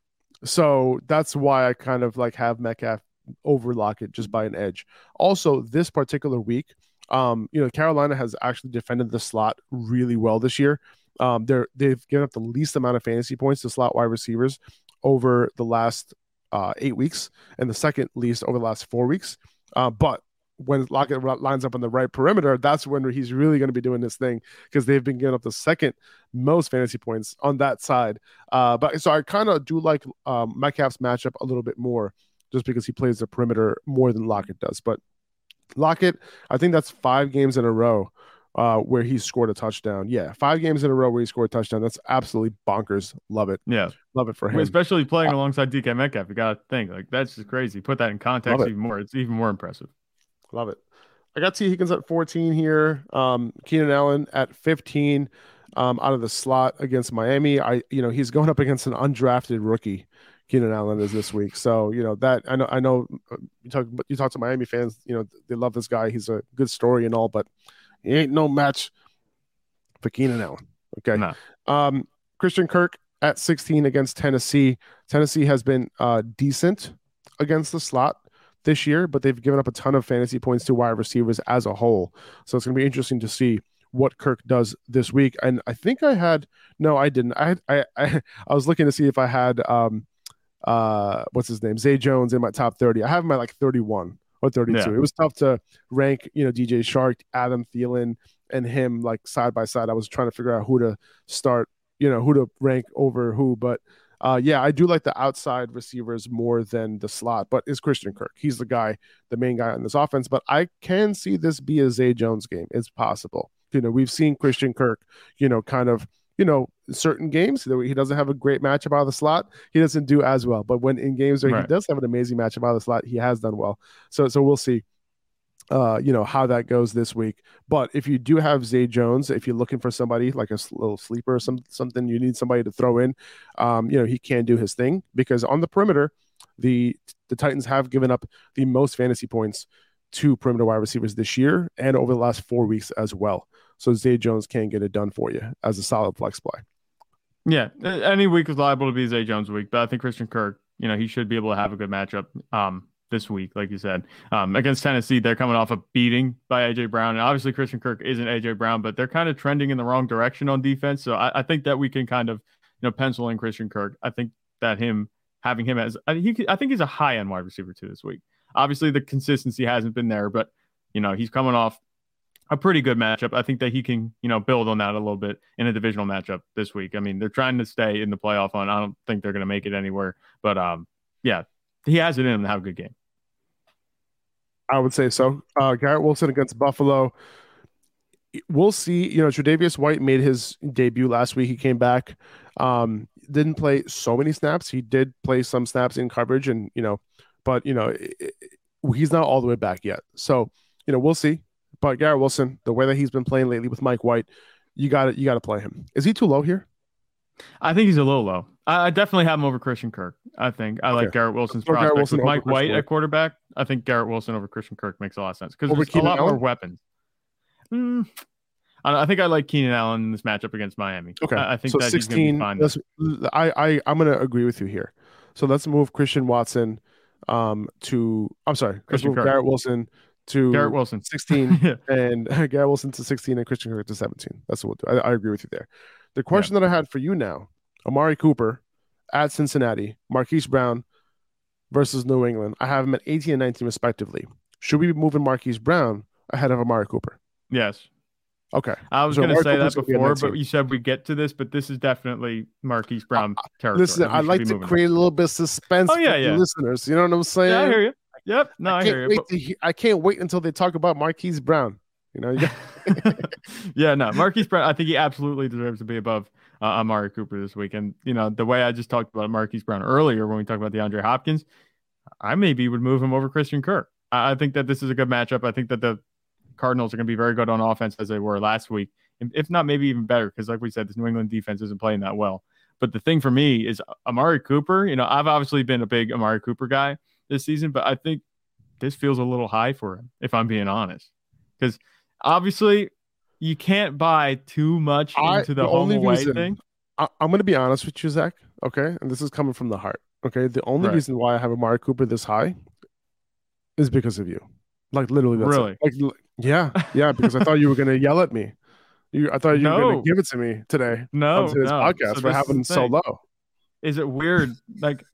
So 0.44 1.00
that's 1.06 1.34
why 1.34 1.68
I 1.68 1.72
kind 1.72 2.02
of 2.02 2.16
like 2.18 2.34
have 2.34 2.60
Metcalf 2.60 3.00
over 3.44 3.72
Lockett 3.74 4.12
just 4.12 4.30
by 4.30 4.44
an 4.44 4.54
edge. 4.54 4.84
Also, 5.18 5.62
this 5.62 5.88
particular 5.90 6.38
week, 6.40 6.66
um, 7.10 7.48
you 7.52 7.60
know, 7.60 7.70
Carolina 7.70 8.14
has 8.14 8.34
actually 8.42 8.70
defended 8.70 9.10
the 9.10 9.20
slot 9.20 9.58
really 9.70 10.16
well 10.16 10.40
this 10.40 10.58
year. 10.58 10.80
Um, 11.20 11.46
they're 11.46 11.68
they've 11.74 12.06
given 12.08 12.24
up 12.24 12.32
the 12.32 12.40
least 12.40 12.76
amount 12.76 12.96
of 12.96 13.02
fantasy 13.02 13.36
points 13.36 13.62
to 13.62 13.70
slot 13.70 13.94
wide 13.94 14.04
receivers 14.04 14.58
over 15.02 15.50
the 15.56 15.64
last 15.64 16.14
uh, 16.52 16.72
eight 16.78 16.96
weeks, 16.96 17.30
and 17.58 17.68
the 17.68 17.74
second 17.74 18.10
least 18.14 18.44
over 18.44 18.58
the 18.58 18.64
last 18.64 18.88
four 18.90 19.06
weeks. 19.06 19.36
Uh, 19.74 19.90
but 19.90 20.22
when 20.58 20.86
Lockett 20.90 21.22
lines 21.22 21.64
up 21.64 21.74
on 21.74 21.80
the 21.80 21.88
right 21.88 22.10
perimeter, 22.10 22.58
that's 22.58 22.86
when 22.86 23.08
he's 23.10 23.32
really 23.32 23.58
going 23.58 23.68
to 23.68 23.72
be 23.72 23.80
doing 23.80 24.00
this 24.00 24.16
thing 24.16 24.40
because 24.64 24.86
they've 24.86 25.04
been 25.04 25.18
giving 25.18 25.34
up 25.34 25.42
the 25.42 25.52
second 25.52 25.94
most 26.32 26.70
fantasy 26.70 26.98
points 26.98 27.36
on 27.42 27.58
that 27.58 27.80
side. 27.80 28.18
Uh, 28.50 28.76
but 28.76 29.00
so 29.00 29.12
I 29.12 29.22
kind 29.22 29.48
of 29.48 29.64
do 29.64 29.78
like 29.78 30.04
um, 30.26 30.54
Metcalf's 30.56 30.96
matchup 30.96 31.34
a 31.40 31.44
little 31.44 31.62
bit 31.62 31.78
more 31.78 32.12
just 32.52 32.64
because 32.64 32.86
he 32.86 32.92
plays 32.92 33.20
the 33.20 33.26
perimeter 33.26 33.76
more 33.86 34.12
than 34.12 34.26
Lockett 34.26 34.58
does. 34.58 34.80
But 34.80 34.98
Lockett, 35.76 36.18
I 36.50 36.58
think 36.58 36.72
that's 36.72 36.90
five 36.90 37.32
games 37.32 37.56
in 37.56 37.64
a 37.64 37.70
row 37.70 38.10
uh, 38.54 38.78
where 38.78 39.02
he 39.02 39.18
scored 39.18 39.50
a 39.50 39.54
touchdown. 39.54 40.08
Yeah, 40.08 40.32
five 40.32 40.60
games 40.60 40.82
in 40.82 40.90
a 40.90 40.94
row 40.94 41.10
where 41.10 41.20
he 41.20 41.26
scored 41.26 41.46
a 41.46 41.48
touchdown. 41.48 41.80
That's 41.80 41.98
absolutely 42.08 42.56
bonkers. 42.66 43.16
Love 43.28 43.50
it. 43.50 43.60
Yeah. 43.66 43.90
Love 44.14 44.28
it 44.28 44.36
for 44.36 44.48
him. 44.48 44.58
Especially 44.58 45.04
playing 45.04 45.32
alongside 45.32 45.70
DK 45.70 45.96
Metcalf, 45.96 46.28
you 46.28 46.34
got 46.34 46.54
to 46.54 46.60
think 46.68 46.90
like 46.90 47.06
that's 47.10 47.36
just 47.36 47.48
crazy. 47.48 47.80
Put 47.80 47.98
that 47.98 48.10
in 48.10 48.18
context 48.18 48.66
even 48.66 48.78
more. 48.78 48.98
It's 48.98 49.14
even 49.14 49.34
more 49.34 49.48
impressive. 49.48 49.88
Love 50.52 50.68
it. 50.70 50.78
I 51.36 51.40
got 51.40 51.54
Tee 51.54 51.68
Higgins 51.68 51.92
at 51.92 52.08
14 52.08 52.52
here. 52.52 53.04
Um, 53.12 53.52
Keenan 53.64 53.90
Allen 53.90 54.26
at 54.32 54.56
15 54.56 55.28
um, 55.76 56.00
out 56.02 56.14
of 56.14 56.20
the 56.20 56.28
slot 56.28 56.74
against 56.80 57.12
Miami. 57.12 57.60
I, 57.60 57.82
you 57.90 58.02
know, 58.02 58.10
he's 58.10 58.32
going 58.32 58.50
up 58.50 58.58
against 58.58 58.88
an 58.88 58.94
undrafted 58.94 59.58
rookie. 59.60 60.06
Keenan 60.48 60.72
Allen 60.72 61.00
is 61.00 61.12
this 61.12 61.32
week, 61.34 61.56
so 61.56 61.90
you 61.90 62.02
know 62.02 62.14
that 62.16 62.42
I 62.48 62.56
know. 62.56 62.66
I 62.70 62.80
know 62.80 63.06
uh, 63.30 63.36
you 63.62 63.70
talk. 63.70 63.86
You 64.08 64.16
talk 64.16 64.32
to 64.32 64.38
Miami 64.38 64.64
fans. 64.64 64.98
You 65.04 65.14
know 65.14 65.24
they 65.48 65.54
love 65.54 65.74
this 65.74 65.88
guy. 65.88 66.10
He's 66.10 66.28
a 66.28 66.42
good 66.54 66.70
story 66.70 67.04
and 67.04 67.14
all, 67.14 67.28
but 67.28 67.46
he 68.02 68.14
ain't 68.14 68.32
no 68.32 68.48
match 68.48 68.90
for 70.00 70.10
Keenan 70.10 70.40
Allen. 70.40 70.66
Okay. 70.98 71.16
No. 71.16 71.34
Um, 71.72 72.08
Christian 72.38 72.66
Kirk 72.66 72.96
at 73.20 73.38
16 73.38 73.84
against 73.86 74.16
Tennessee. 74.16 74.78
Tennessee 75.08 75.44
has 75.44 75.62
been 75.62 75.90
uh, 75.98 76.22
decent 76.36 76.94
against 77.40 77.72
the 77.72 77.80
slot 77.80 78.16
this 78.64 78.86
year, 78.86 79.06
but 79.06 79.22
they've 79.22 79.40
given 79.40 79.58
up 79.58 79.68
a 79.68 79.72
ton 79.72 79.94
of 79.94 80.04
fantasy 80.04 80.38
points 80.38 80.64
to 80.66 80.74
wide 80.74 80.90
receivers 80.90 81.40
as 81.40 81.66
a 81.66 81.74
whole. 81.74 82.14
So 82.46 82.56
it's 82.56 82.66
going 82.66 82.74
to 82.74 82.78
be 82.78 82.86
interesting 82.86 83.20
to 83.20 83.28
see 83.28 83.60
what 83.90 84.18
Kirk 84.18 84.40
does 84.46 84.76
this 84.86 85.12
week. 85.12 85.36
And 85.42 85.60
I 85.66 85.72
think 85.72 86.02
I 86.02 86.14
had 86.14 86.46
no, 86.78 86.96
I 86.96 87.08
didn't. 87.08 87.32
I 87.34 87.56
I 87.68 87.84
I, 87.96 88.22
I 88.48 88.54
was 88.54 88.68
looking 88.68 88.86
to 88.86 88.92
see 88.92 89.06
if 89.06 89.18
I 89.18 89.26
had 89.26 89.60
um 89.68 90.06
uh 90.64 91.24
what's 91.32 91.48
his 91.48 91.62
name 91.62 91.78
Zay 91.78 91.98
Jones 91.98 92.32
in 92.32 92.40
my 92.40 92.50
top 92.50 92.78
thirty. 92.78 93.02
I 93.02 93.08
have 93.08 93.24
him 93.24 93.32
at 93.32 93.38
like 93.38 93.54
thirty 93.54 93.80
one 93.80 94.18
or 94.42 94.50
thirty 94.50 94.72
two. 94.72 94.78
Yeah. 94.78 94.96
It 94.96 95.00
was 95.00 95.12
tough 95.12 95.34
to 95.34 95.60
rank 95.90 96.28
you 96.34 96.44
know 96.44 96.52
DJ 96.52 96.80
Chark, 96.80 97.20
Adam 97.32 97.64
Thielen, 97.74 98.16
and 98.50 98.66
him 98.66 99.00
like 99.00 99.26
side 99.26 99.54
by 99.54 99.64
side. 99.64 99.90
I 99.90 99.94
was 99.94 100.08
trying 100.08 100.28
to 100.28 100.34
figure 100.34 100.58
out 100.58 100.66
who 100.66 100.78
to 100.80 100.96
start, 101.26 101.68
you 101.98 102.10
know, 102.10 102.22
who 102.22 102.34
to 102.34 102.50
rank 102.60 102.86
over 102.94 103.32
who, 103.34 103.56
but. 103.56 103.80
Uh, 104.20 104.40
yeah, 104.42 104.60
I 104.60 104.72
do 104.72 104.84
like 104.84 105.04
the 105.04 105.16
outside 105.16 105.72
receivers 105.72 106.28
more 106.28 106.64
than 106.64 106.98
the 106.98 107.08
slot, 107.08 107.46
but 107.50 107.62
it's 107.68 107.78
Christian 107.78 108.12
Kirk. 108.12 108.32
He's 108.34 108.58
the 108.58 108.64
guy, 108.64 108.98
the 109.30 109.36
main 109.36 109.56
guy 109.56 109.70
on 109.70 109.84
this 109.84 109.94
offense. 109.94 110.26
But 110.26 110.42
I 110.48 110.66
can 110.82 111.14
see 111.14 111.36
this 111.36 111.60
be 111.60 111.78
a 111.78 111.88
Zay 111.88 112.14
Jones 112.14 112.48
game. 112.48 112.66
It's 112.72 112.90
possible. 112.90 113.52
You 113.70 113.80
know, 113.80 113.92
we've 113.92 114.10
seen 114.10 114.34
Christian 114.34 114.74
Kirk, 114.74 115.02
you 115.36 115.48
know, 115.48 115.62
kind 115.62 115.88
of, 115.88 116.08
you 116.38 116.44
know, 116.44 116.68
certain 116.90 117.28
games 117.28 117.64
he 117.64 117.92
doesn't 117.94 118.16
have 118.16 118.30
a 118.30 118.34
great 118.34 118.62
matchup 118.62 118.96
out 118.96 119.00
of 119.00 119.06
the 119.06 119.12
slot, 119.12 119.52
he 119.72 119.80
doesn't 119.80 120.06
do 120.06 120.22
as 120.22 120.46
well. 120.46 120.64
But 120.64 120.78
when 120.78 120.98
in 120.98 121.16
games 121.16 121.44
where 121.44 121.52
right. 121.52 121.62
he 121.62 121.66
does 121.66 121.86
have 121.88 121.98
an 121.98 122.04
amazing 122.04 122.38
matchup 122.38 122.64
out 122.64 122.70
of 122.70 122.76
the 122.76 122.80
slot, 122.80 123.04
he 123.04 123.16
has 123.16 123.40
done 123.40 123.56
well. 123.56 123.78
So, 124.10 124.28
so 124.28 124.42
we'll 124.42 124.56
see 124.56 124.84
uh, 125.70 126.00
you 126.02 126.12
know 126.12 126.24
how 126.24 126.46
that 126.46 126.66
goes 126.66 126.92
this 126.92 127.14
week. 127.14 127.42
But 127.68 127.90
if 127.92 128.06
you 128.06 128.18
do 128.18 128.36
have 128.36 128.64
Zay 128.64 128.86
Jones, 128.86 129.30
if 129.30 129.46
you're 129.46 129.56
looking 129.56 129.78
for 129.78 129.90
somebody 129.90 130.32
like 130.32 130.50
a 130.50 130.58
little 130.72 130.96
sleeper 130.96 131.34
or 131.34 131.40
some 131.40 131.58
something, 131.68 132.08
you 132.08 132.18
need 132.18 132.36
somebody 132.36 132.62
to 132.62 132.72
throw 132.72 132.98
in. 132.98 133.14
Um, 133.58 133.90
you 133.90 133.98
know 133.98 134.06
he 134.06 134.18
can 134.18 134.44
do 134.44 134.56
his 134.56 134.74
thing 134.74 135.02
because 135.14 135.44
on 135.44 135.60
the 135.60 135.68
perimeter, 135.68 136.12
the 136.58 136.96
the 137.28 137.36
Titans 137.36 137.66
have 137.66 137.90
given 137.90 138.10
up 138.10 138.24
the 138.54 138.64
most 138.64 138.96
fantasy 138.96 139.26
points 139.26 139.66
to 140.12 140.36
perimeter 140.36 140.64
wide 140.64 140.76
receivers 140.76 141.14
this 141.14 141.36
year 141.36 141.70
and 141.76 141.96
over 141.96 142.12
the 142.12 142.18
last 142.18 142.42
four 142.42 142.66
weeks 142.66 142.90
as 142.92 143.14
well. 143.14 143.46
So 143.78 143.94
Zay 143.94 144.18
Jones 144.18 144.46
can 144.46 144.68
get 144.68 144.82
it 144.82 144.92
done 144.92 145.10
for 145.10 145.30
you 145.30 145.52
as 145.62 145.78
a 145.78 145.82
solid 145.82 146.16
flex 146.16 146.40
play. 146.40 146.60
Yeah, 147.46 147.68
any 147.82 148.26
week 148.26 148.48
is 148.48 148.56
liable 148.56 148.88
to 148.88 148.92
be 148.92 149.06
Zay 149.06 149.24
Jones 149.24 149.50
week, 149.50 149.70
but 149.70 149.80
I 149.80 149.86
think 149.86 150.02
Christian 150.02 150.26
Kirk, 150.26 150.60
you 150.78 150.88
know, 150.88 150.96
he 150.96 151.06
should 151.06 151.28
be 151.28 151.36
able 151.36 151.50
to 151.50 151.56
have 151.56 151.72
a 151.72 151.76
good 151.76 151.90
matchup. 151.90 152.26
Um, 152.52 152.88
this 153.10 153.30
week, 153.30 153.52
like 153.54 153.70
you 153.70 153.78
said. 153.78 154.04
Um, 154.32 154.56
against 154.56 154.82
Tennessee, 154.82 155.18
they're 155.18 155.36
coming 155.36 155.56
off 155.56 155.70
a 155.70 155.78
beating 155.92 156.36
by 156.48 156.72
AJ 156.72 156.90
Brown, 156.90 157.10
and 157.10 157.20
obviously 157.20 157.52
Christian 157.52 157.80
Kirk 157.80 158.02
isn't 158.04 158.26
AJ 158.26 158.58
Brown, 158.58 158.82
but 158.82 158.96
they're 158.96 159.08
kind 159.08 159.28
of 159.28 159.36
trending 159.36 159.70
in 159.70 159.78
the 159.78 159.84
wrong 159.84 160.06
direction 160.06 160.48
on 160.48 160.62
defense. 160.62 161.02
So 161.02 161.14
I, 161.14 161.40
I 161.40 161.42
think 161.42 161.64
that 161.64 161.78
we 161.78 161.88
can 161.88 162.06
kind 162.06 162.28
of 162.28 162.40
you 162.80 162.86
know 162.86 162.92
pencil 162.92 163.28
in 163.28 163.38
Christian 163.38 163.68
Kirk. 163.68 163.96
I 164.02 164.10
think 164.10 164.32
that 164.60 164.78
him 164.78 165.08
having 165.40 165.66
him 165.66 165.78
as 165.78 165.96
I, 166.06 166.14
he, 166.14 166.44
I 166.48 166.56
think 166.56 166.70
he's 166.70 166.80
a 166.80 166.86
high 166.86 167.18
end 167.18 167.30
wide 167.30 167.44
receiver 167.44 167.72
too 167.72 167.88
this 167.88 168.04
week. 168.04 168.20
Obviously 168.58 168.90
the 168.90 169.00
consistency 169.00 169.64
hasn't 169.64 169.94
been 169.94 170.08
there, 170.08 170.28
but 170.28 170.50
you 170.92 171.00
know 171.00 171.14
he's 171.14 171.30
coming 171.30 171.54
off 171.54 171.80
a 172.50 172.56
pretty 172.56 172.80
good 172.80 172.98
matchup. 172.98 173.32
I 173.32 173.42
think 173.42 173.60
that 173.60 173.72
he 173.72 173.82
can, 173.82 174.12
you 174.22 174.28
know, 174.28 174.40
build 174.40 174.68
on 174.68 174.78
that 174.78 174.94
a 174.94 174.98
little 174.98 175.16
bit 175.16 175.38
in 175.58 175.66
a 175.66 175.72
divisional 175.72 176.06
matchup 176.06 176.40
this 176.56 176.74
week. 176.74 176.94
I 176.94 177.00
mean, 177.00 177.18
they're 177.18 177.28
trying 177.28 177.58
to 177.58 177.66
stay 177.66 178.00
in 178.00 178.10
the 178.10 178.16
playoff 178.16 178.54
on. 178.54 178.68
I 178.68 178.80
don't 178.80 178.96
think 179.06 179.22
they're 179.22 179.32
going 179.32 179.40
to 179.40 179.46
make 179.46 179.66
it 179.66 179.74
anywhere, 179.74 180.16
but 180.42 180.56
um, 180.56 180.86
yeah, 181.22 181.42
he 181.84 181.96
has 181.96 182.18
it 182.18 182.26
in 182.26 182.32
him 182.32 182.42
to 182.42 182.48
have 182.48 182.60
a 182.60 182.64
good 182.64 182.76
game. 182.76 182.94
I 184.70 184.78
would 184.78 184.92
say 184.92 185.10
so. 185.10 185.42
Uh, 185.58 185.74
Garrett 185.74 186.02
Wilson 186.02 186.30
against 186.30 186.58
Buffalo. 186.58 187.12
We'll 188.50 188.72
see. 188.72 189.08
You 189.08 189.22
know, 189.22 189.28
Tre'Davious 189.28 189.78
White 189.78 190.02
made 190.02 190.20
his 190.20 190.56
debut 190.72 191.08
last 191.08 191.36
week. 191.36 191.48
He 191.48 191.56
came 191.56 191.78
back. 191.78 192.16
Um, 192.58 193.08
didn't 193.30 193.54
play 193.54 193.84
so 193.86 194.16
many 194.16 194.32
snaps. 194.32 194.70
He 194.70 194.82
did 194.82 195.14
play 195.22 195.42
some 195.42 195.64
snaps 195.64 195.96
in 195.96 196.08
coverage, 196.08 196.48
and 196.48 196.70
you 196.74 196.82
know, 196.82 197.00
but 197.48 197.64
you 197.64 197.72
know, 197.72 197.88
it, 197.88 198.34
he's 198.94 199.10
not 199.10 199.22
all 199.22 199.40
the 199.40 199.46
way 199.46 199.54
back 199.54 199.82
yet. 199.82 200.00
So 200.14 200.50
you 200.86 200.92
know, 200.92 200.98
we'll 200.98 201.14
see. 201.14 201.40
But 201.80 201.98
Garrett 201.98 202.20
Wilson, 202.20 202.58
the 202.64 202.74
way 202.74 202.84
that 202.84 202.96
he's 202.96 203.10
been 203.10 203.24
playing 203.24 203.48
lately 203.48 203.68
with 203.68 203.80
Mike 203.80 204.04
White, 204.04 204.26
you 204.76 204.90
got 204.90 205.06
to 205.06 205.18
you 205.18 205.24
got 205.24 205.34
to 205.34 205.40
play 205.40 205.58
him. 205.58 205.86
Is 205.94 206.04
he 206.04 206.12
too 206.12 206.26
low 206.26 206.42
here? 206.42 206.66
I 207.58 207.72
think 207.72 207.86
he's 207.86 207.96
a 207.96 208.04
little 208.04 208.24
low. 208.24 208.46
I, 208.66 208.90
definitely 208.90 209.24
have 209.24 209.38
him 209.38 209.46
over 209.46 209.58
Christian 209.58 209.90
Kirk. 209.90 210.16
I 210.36 210.50
think 210.50 210.80
I 210.82 210.90
okay. 210.90 210.96
like 210.96 211.12
Garrett 211.12 211.34
Wilson's 211.34 211.64
prospects 211.64 211.84
Garrett 211.84 211.96
Wilson 211.96 212.18
with 212.18 212.26
Mike 212.26 212.44
White 212.44 212.70
at 212.70 212.84
quarterback. 212.84 213.32
I 213.56 213.64
think 213.64 213.86
Garrett 213.86 214.08
Wilson 214.08 214.34
over 214.34 214.46
Christian 214.46 214.76
Kirk 214.76 215.00
makes 215.00 215.16
a 215.16 215.22
lot 215.22 215.30
of 215.30 215.36
sense 215.38 215.56
because 215.56 215.74
there's 215.74 215.94
a 215.94 215.98
lot 216.00 216.18
Allen? 216.18 216.32
more 216.32 216.38
weapons. 216.38 216.78
Mm, 217.72 218.06
I, 218.84 219.02
I, 219.02 219.06
think 219.06 219.20
I 219.20 219.26
like 219.26 219.48
Keenan 219.48 219.70
Allen 219.70 220.02
in 220.02 220.12
this 220.12 220.22
matchup 220.22 220.52
against 220.52 220.76
Miami. 220.76 221.14
Okay, 221.22 221.36
I, 221.36 221.54
I 221.54 221.56
think 221.56 221.72
so 221.72 221.78
that 221.78 221.90
16, 221.90 222.42
I 222.42 223.50
I 223.56 223.80
I'm 223.86 223.96
going 223.96 224.12
to 224.12 224.20
agree 224.20 224.44
with 224.44 224.60
you 224.60 224.66
here. 224.66 224.92
So 225.34 225.46
let's 225.46 225.66
move 225.66 225.94
Christian 225.94 226.26
Watson 226.26 226.80
um, 227.26 227.68
to 227.80 228.28
I'm 228.46 228.54
sorry, 228.54 228.80
Christian 228.86 229.14
Garrett 229.14 229.44
Wilson 229.44 229.88
to 230.28 230.52
Garrett 230.52 230.72
Wilson 230.72 231.02
16 231.02 231.60
yeah. 231.62 231.74
and 231.88 232.28
Garrett 232.50 232.68
Wilson 232.68 232.92
to 232.92 233.04
16 233.04 233.38
and 233.38 233.46
Christian 233.46 233.72
Kirk 233.72 233.86
to 233.86 233.94
17. 233.94 234.42
That's 234.48 234.64
what 234.64 234.78
we'll 234.82 234.94
do. 234.94 235.00
I, 235.00 235.10
I 235.10 235.14
agree 235.14 235.30
with 235.30 235.42
you 235.42 235.48
there. 235.50 235.68
The 236.14 236.22
question 236.22 236.54
yeah. 236.54 236.60
that 236.60 236.66
I 236.66 236.74
had 236.74 236.88
for 236.88 236.98
you 236.98 237.14
now 237.14 237.48
Amari 237.86 238.16
Cooper 238.16 238.62
at 239.12 239.32
Cincinnati, 239.32 239.96
Marquise 240.10 240.46
Brown 240.46 240.84
versus 241.72 242.04
New 242.04 242.26
England. 242.26 242.54
I 242.60 242.66
have 242.66 242.84
them 242.84 242.94
at 242.94 243.02
18 243.06 243.34
and 243.34 243.40
19 243.40 243.66
respectively. 243.66 244.26
Should 244.60 244.80
we 244.80 244.88
be 244.88 244.92
moving 244.92 245.24
Marquise 245.24 245.58
Brown 245.58 246.04
ahead 246.30 246.50
of 246.50 246.60
Amari 246.60 246.86
Cooper? 246.86 247.18
Yes. 247.50 247.88
Okay. 248.54 248.74
I 248.90 249.04
was 249.04 249.16
so 249.16 249.22
going 249.22 249.36
to 249.36 249.42
say 249.42 249.56
that 249.56 249.74
before, 249.74 250.14
but 250.14 250.36
you 250.36 250.44
said 250.44 250.70
we 250.70 250.78
get 250.78 251.04
to 251.06 251.14
this, 251.14 251.32
but 251.32 251.52
this 251.52 251.68
is 251.68 251.76
definitely 251.76 252.46
Marquise 252.62 253.04
Brown 253.04 253.36
territory. 253.58 253.80
Listen, 253.80 254.08
I 254.10 254.20
like 254.20 254.44
to 254.44 254.58
create 254.58 254.86
a 254.86 254.92
little 254.92 255.10
bit 255.10 255.24
of 255.24 255.30
suspense 255.30 255.90
oh, 255.92 255.98
yeah, 255.98 256.16
yeah. 256.16 256.34
listeners. 256.34 256.88
You 256.88 256.94
know 256.94 257.02
what 257.02 257.12
I'm 257.12 257.22
saying? 257.24 257.52
Yeah, 257.52 257.60
I 257.60 257.66
hear 257.66 257.82
you. 257.82 257.92
Yep. 258.24 258.50
No, 258.58 258.74
I, 258.74 258.78
I 258.78 258.84
hear 258.84 259.10
you. 259.10 259.24
But... 259.28 259.66
I 259.66 259.72
can't 259.72 260.00
wait 260.00 260.20
until 260.20 260.40
they 260.40 260.52
talk 260.52 260.74
about 260.74 260.96
Marquise 260.96 261.40
Brown. 261.40 261.78
You 262.14 262.22
know, 262.22 262.30
you 262.30 262.48
got... 262.86 263.34
yeah, 263.74 263.94
no, 263.94 264.12
Marquise 264.12 264.46
Brown. 264.46 264.68
I 264.68 264.72
think 264.72 264.88
he 264.88 264.96
absolutely 264.96 265.48
deserves 265.48 265.78
to 265.80 265.84
be 265.84 265.98
above 265.98 266.30
uh, 266.62 266.66
Amari 266.66 267.10
Cooper 267.10 267.40
this 267.40 267.54
week. 267.54 267.74
And 267.74 267.94
you 268.04 268.14
know, 268.14 268.30
the 268.30 268.46
way 268.46 268.62
I 268.62 268.72
just 268.72 268.88
talked 268.90 269.14
about 269.14 269.28
Marquise 269.30 269.62
Brown 269.62 269.82
earlier 269.82 270.26
when 270.26 270.38
we 270.38 270.44
talked 270.44 270.62
about 270.62 270.72
DeAndre 270.72 271.02
Hopkins, 271.02 271.44
I 272.20 272.34
maybe 272.34 272.68
would 272.68 272.82
move 272.82 273.02
him 273.02 273.12
over 273.12 273.28
Christian 273.28 273.60
Kirk. 273.60 273.90
I, 274.10 274.32
I 274.32 274.34
think 274.34 274.54
that 274.54 274.66
this 274.66 274.82
is 274.82 274.90
a 274.90 274.94
good 274.94 275.08
matchup. 275.08 275.44
I 275.44 275.52
think 275.52 275.68
that 275.68 275.80
the 275.80 275.98
Cardinals 276.58 276.92
are 276.92 276.96
going 276.96 277.06
to 277.06 277.10
be 277.10 277.16
very 277.16 277.34
good 277.34 277.48
on 277.48 277.60
offense 277.60 277.96
as 277.98 278.08
they 278.08 278.18
were 278.18 278.38
last 278.38 278.70
week, 278.70 278.90
if 279.20 279.48
not 279.50 279.66
maybe 279.66 279.86
even 279.88 280.06
better, 280.06 280.26
because 280.26 280.48
like 280.48 280.60
we 280.60 280.70
said, 280.70 280.88
this 280.88 280.96
New 280.96 281.06
England 281.06 281.30
defense 281.30 281.62
isn't 281.62 281.80
playing 281.80 282.00
that 282.00 282.16
well. 282.16 282.42
But 282.80 282.92
the 282.92 283.00
thing 283.00 283.20
for 283.20 283.30
me 283.30 283.66
is 283.66 283.82
Amari 284.06 284.40
Cooper. 284.40 284.86
You 284.86 284.96
know, 284.96 285.06
I've 285.08 285.26
obviously 285.26 285.62
been 285.62 285.82
a 285.82 285.86
big 285.86 286.12
Amari 286.12 286.40
Cooper 286.40 286.66
guy 286.66 286.96
this 287.28 287.44
season, 287.44 287.70
but 287.70 287.86
I 287.86 287.94
think 287.94 288.22
this 288.78 288.94
feels 288.94 289.18
a 289.18 289.24
little 289.24 289.48
high 289.48 289.72
for 289.72 289.96
him, 289.96 290.10
if 290.20 290.34
I'm 290.34 290.46
being 290.46 290.68
honest. 290.68 291.10
Because 291.58 291.78
obviously, 292.22 292.90
you 293.40 293.56
can't 293.56 293.98
buy 293.98 294.36
too 294.46 294.80
much 294.80 295.14
I, 295.16 295.40
into 295.40 295.54
the, 295.54 295.62
the 295.62 295.68
away 295.68 296.16
reason, 296.16 296.34
thing. 296.34 296.58
I, 296.96 297.08
am 297.20 297.28
going 297.30 297.38
to 297.38 297.44
be 297.44 297.56
honest 297.56 297.84
with 297.86 298.02
you, 298.02 298.10
Zach. 298.10 298.34
Okay, 298.64 298.96
and 299.00 299.10
this 299.10 299.20
is 299.20 299.30
coming 299.30 299.52
from 299.52 299.68
the 299.68 299.78
heart. 299.78 300.00
Okay, 300.26 300.48
the 300.48 300.64
only 300.64 300.88
right. 300.88 300.94
reason 300.94 301.16
why 301.16 301.34
I 301.34 301.38
have 301.38 301.50
Amari 301.50 301.78
Cooper 301.78 302.06
this 302.06 302.24
high 302.24 302.56
is 303.76 303.90
because 303.90 304.18
of 304.18 304.28
you. 304.28 304.44
Like 304.92 305.10
literally, 305.10 305.38
really. 305.38 305.76
It. 305.80 306.00
Like, 306.00 306.12
yeah, 306.38 306.70
yeah. 306.94 307.12
Because 307.12 307.36
I 307.36 307.44
thought 307.44 307.58
you 307.58 307.68
were 307.68 307.74
going 307.74 307.88
to 307.96 307.98
yell 307.98 308.20
at 308.20 308.32
me. 308.32 308.52
You, 309.12 309.30
I 309.32 309.38
thought 309.38 309.52
you 309.52 309.62
no. 309.62 309.76
were 309.76 309.80
going 309.80 310.04
to 310.04 310.10
give 310.10 310.18
it 310.18 310.26
to 310.28 310.36
me 310.36 310.62
today. 310.68 311.06
No, 311.12 311.44
on 311.44 311.48
today's 311.48 311.70
no. 311.70 311.80
podcast 311.80 312.14
so 312.14 312.20
for 312.20 312.32
having 312.32 312.64
so 312.64 312.86
low. 312.86 313.20
Is 313.80 313.98
it 313.98 314.08
weird? 314.08 314.54
like, 314.80 315.04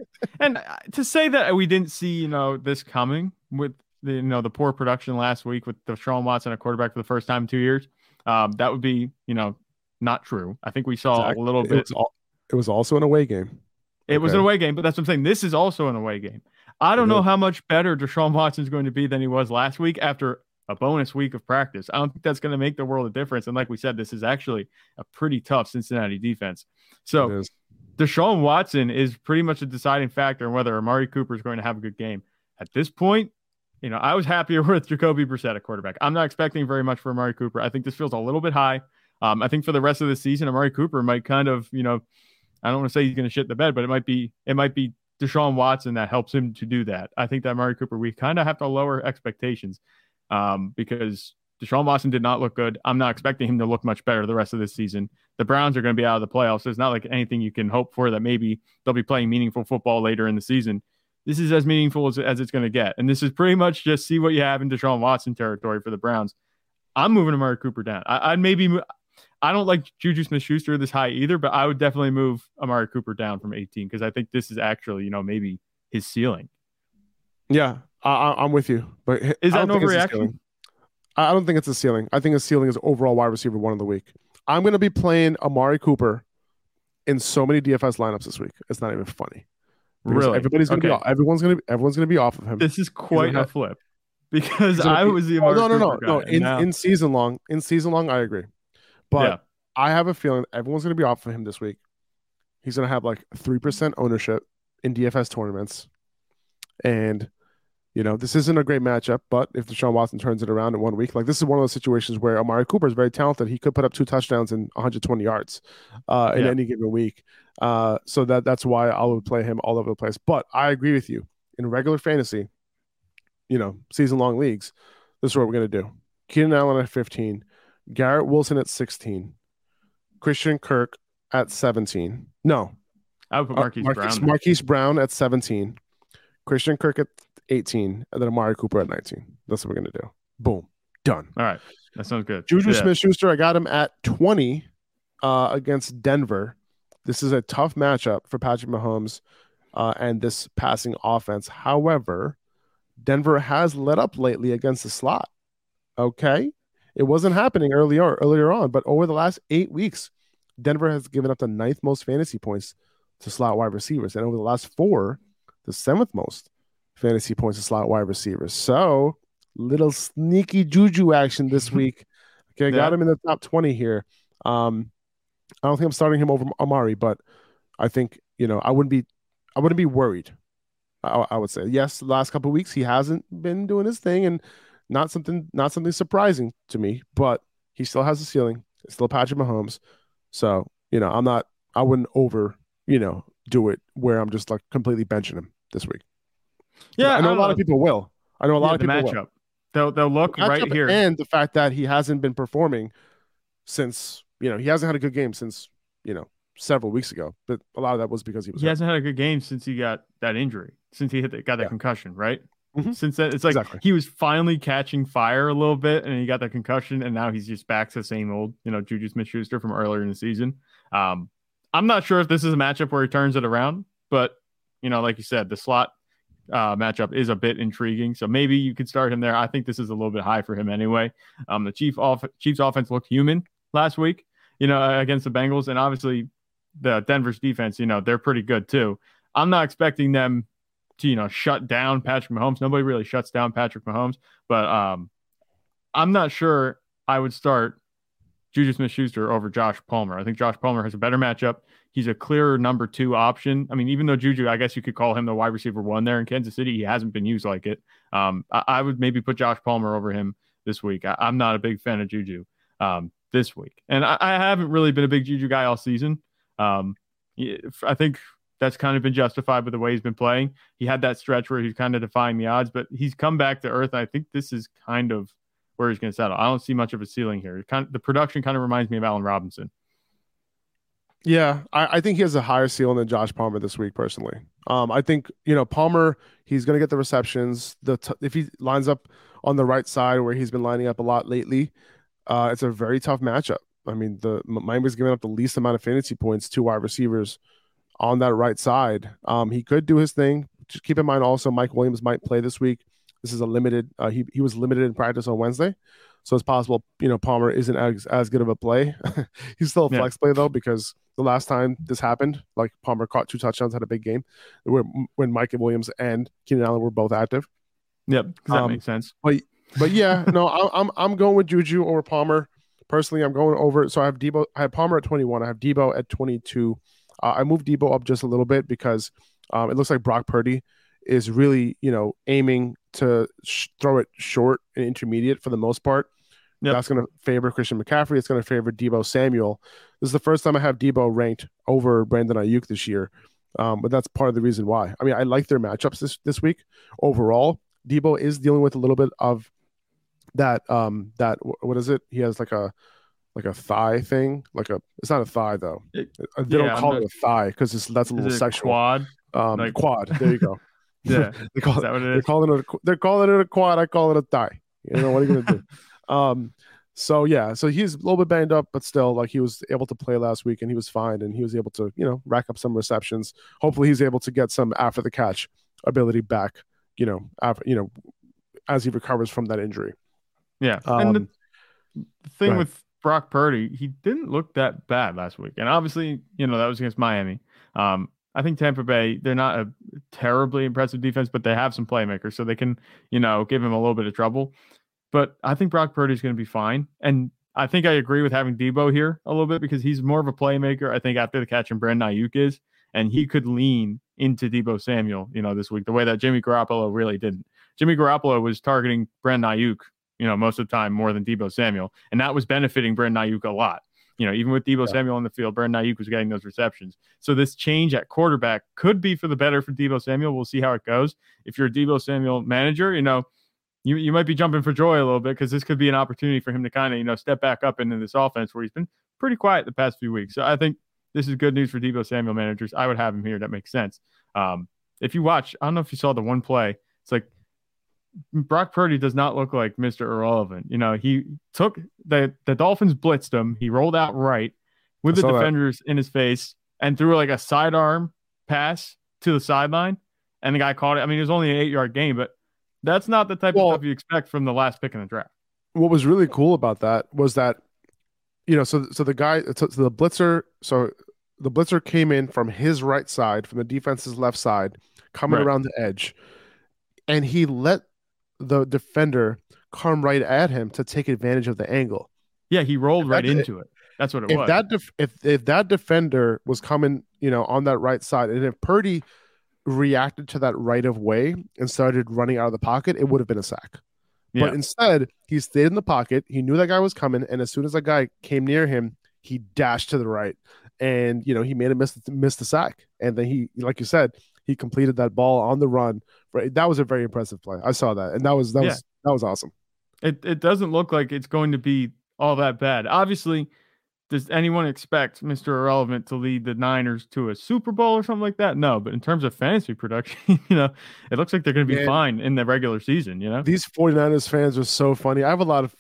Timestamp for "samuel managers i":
432.06-432.86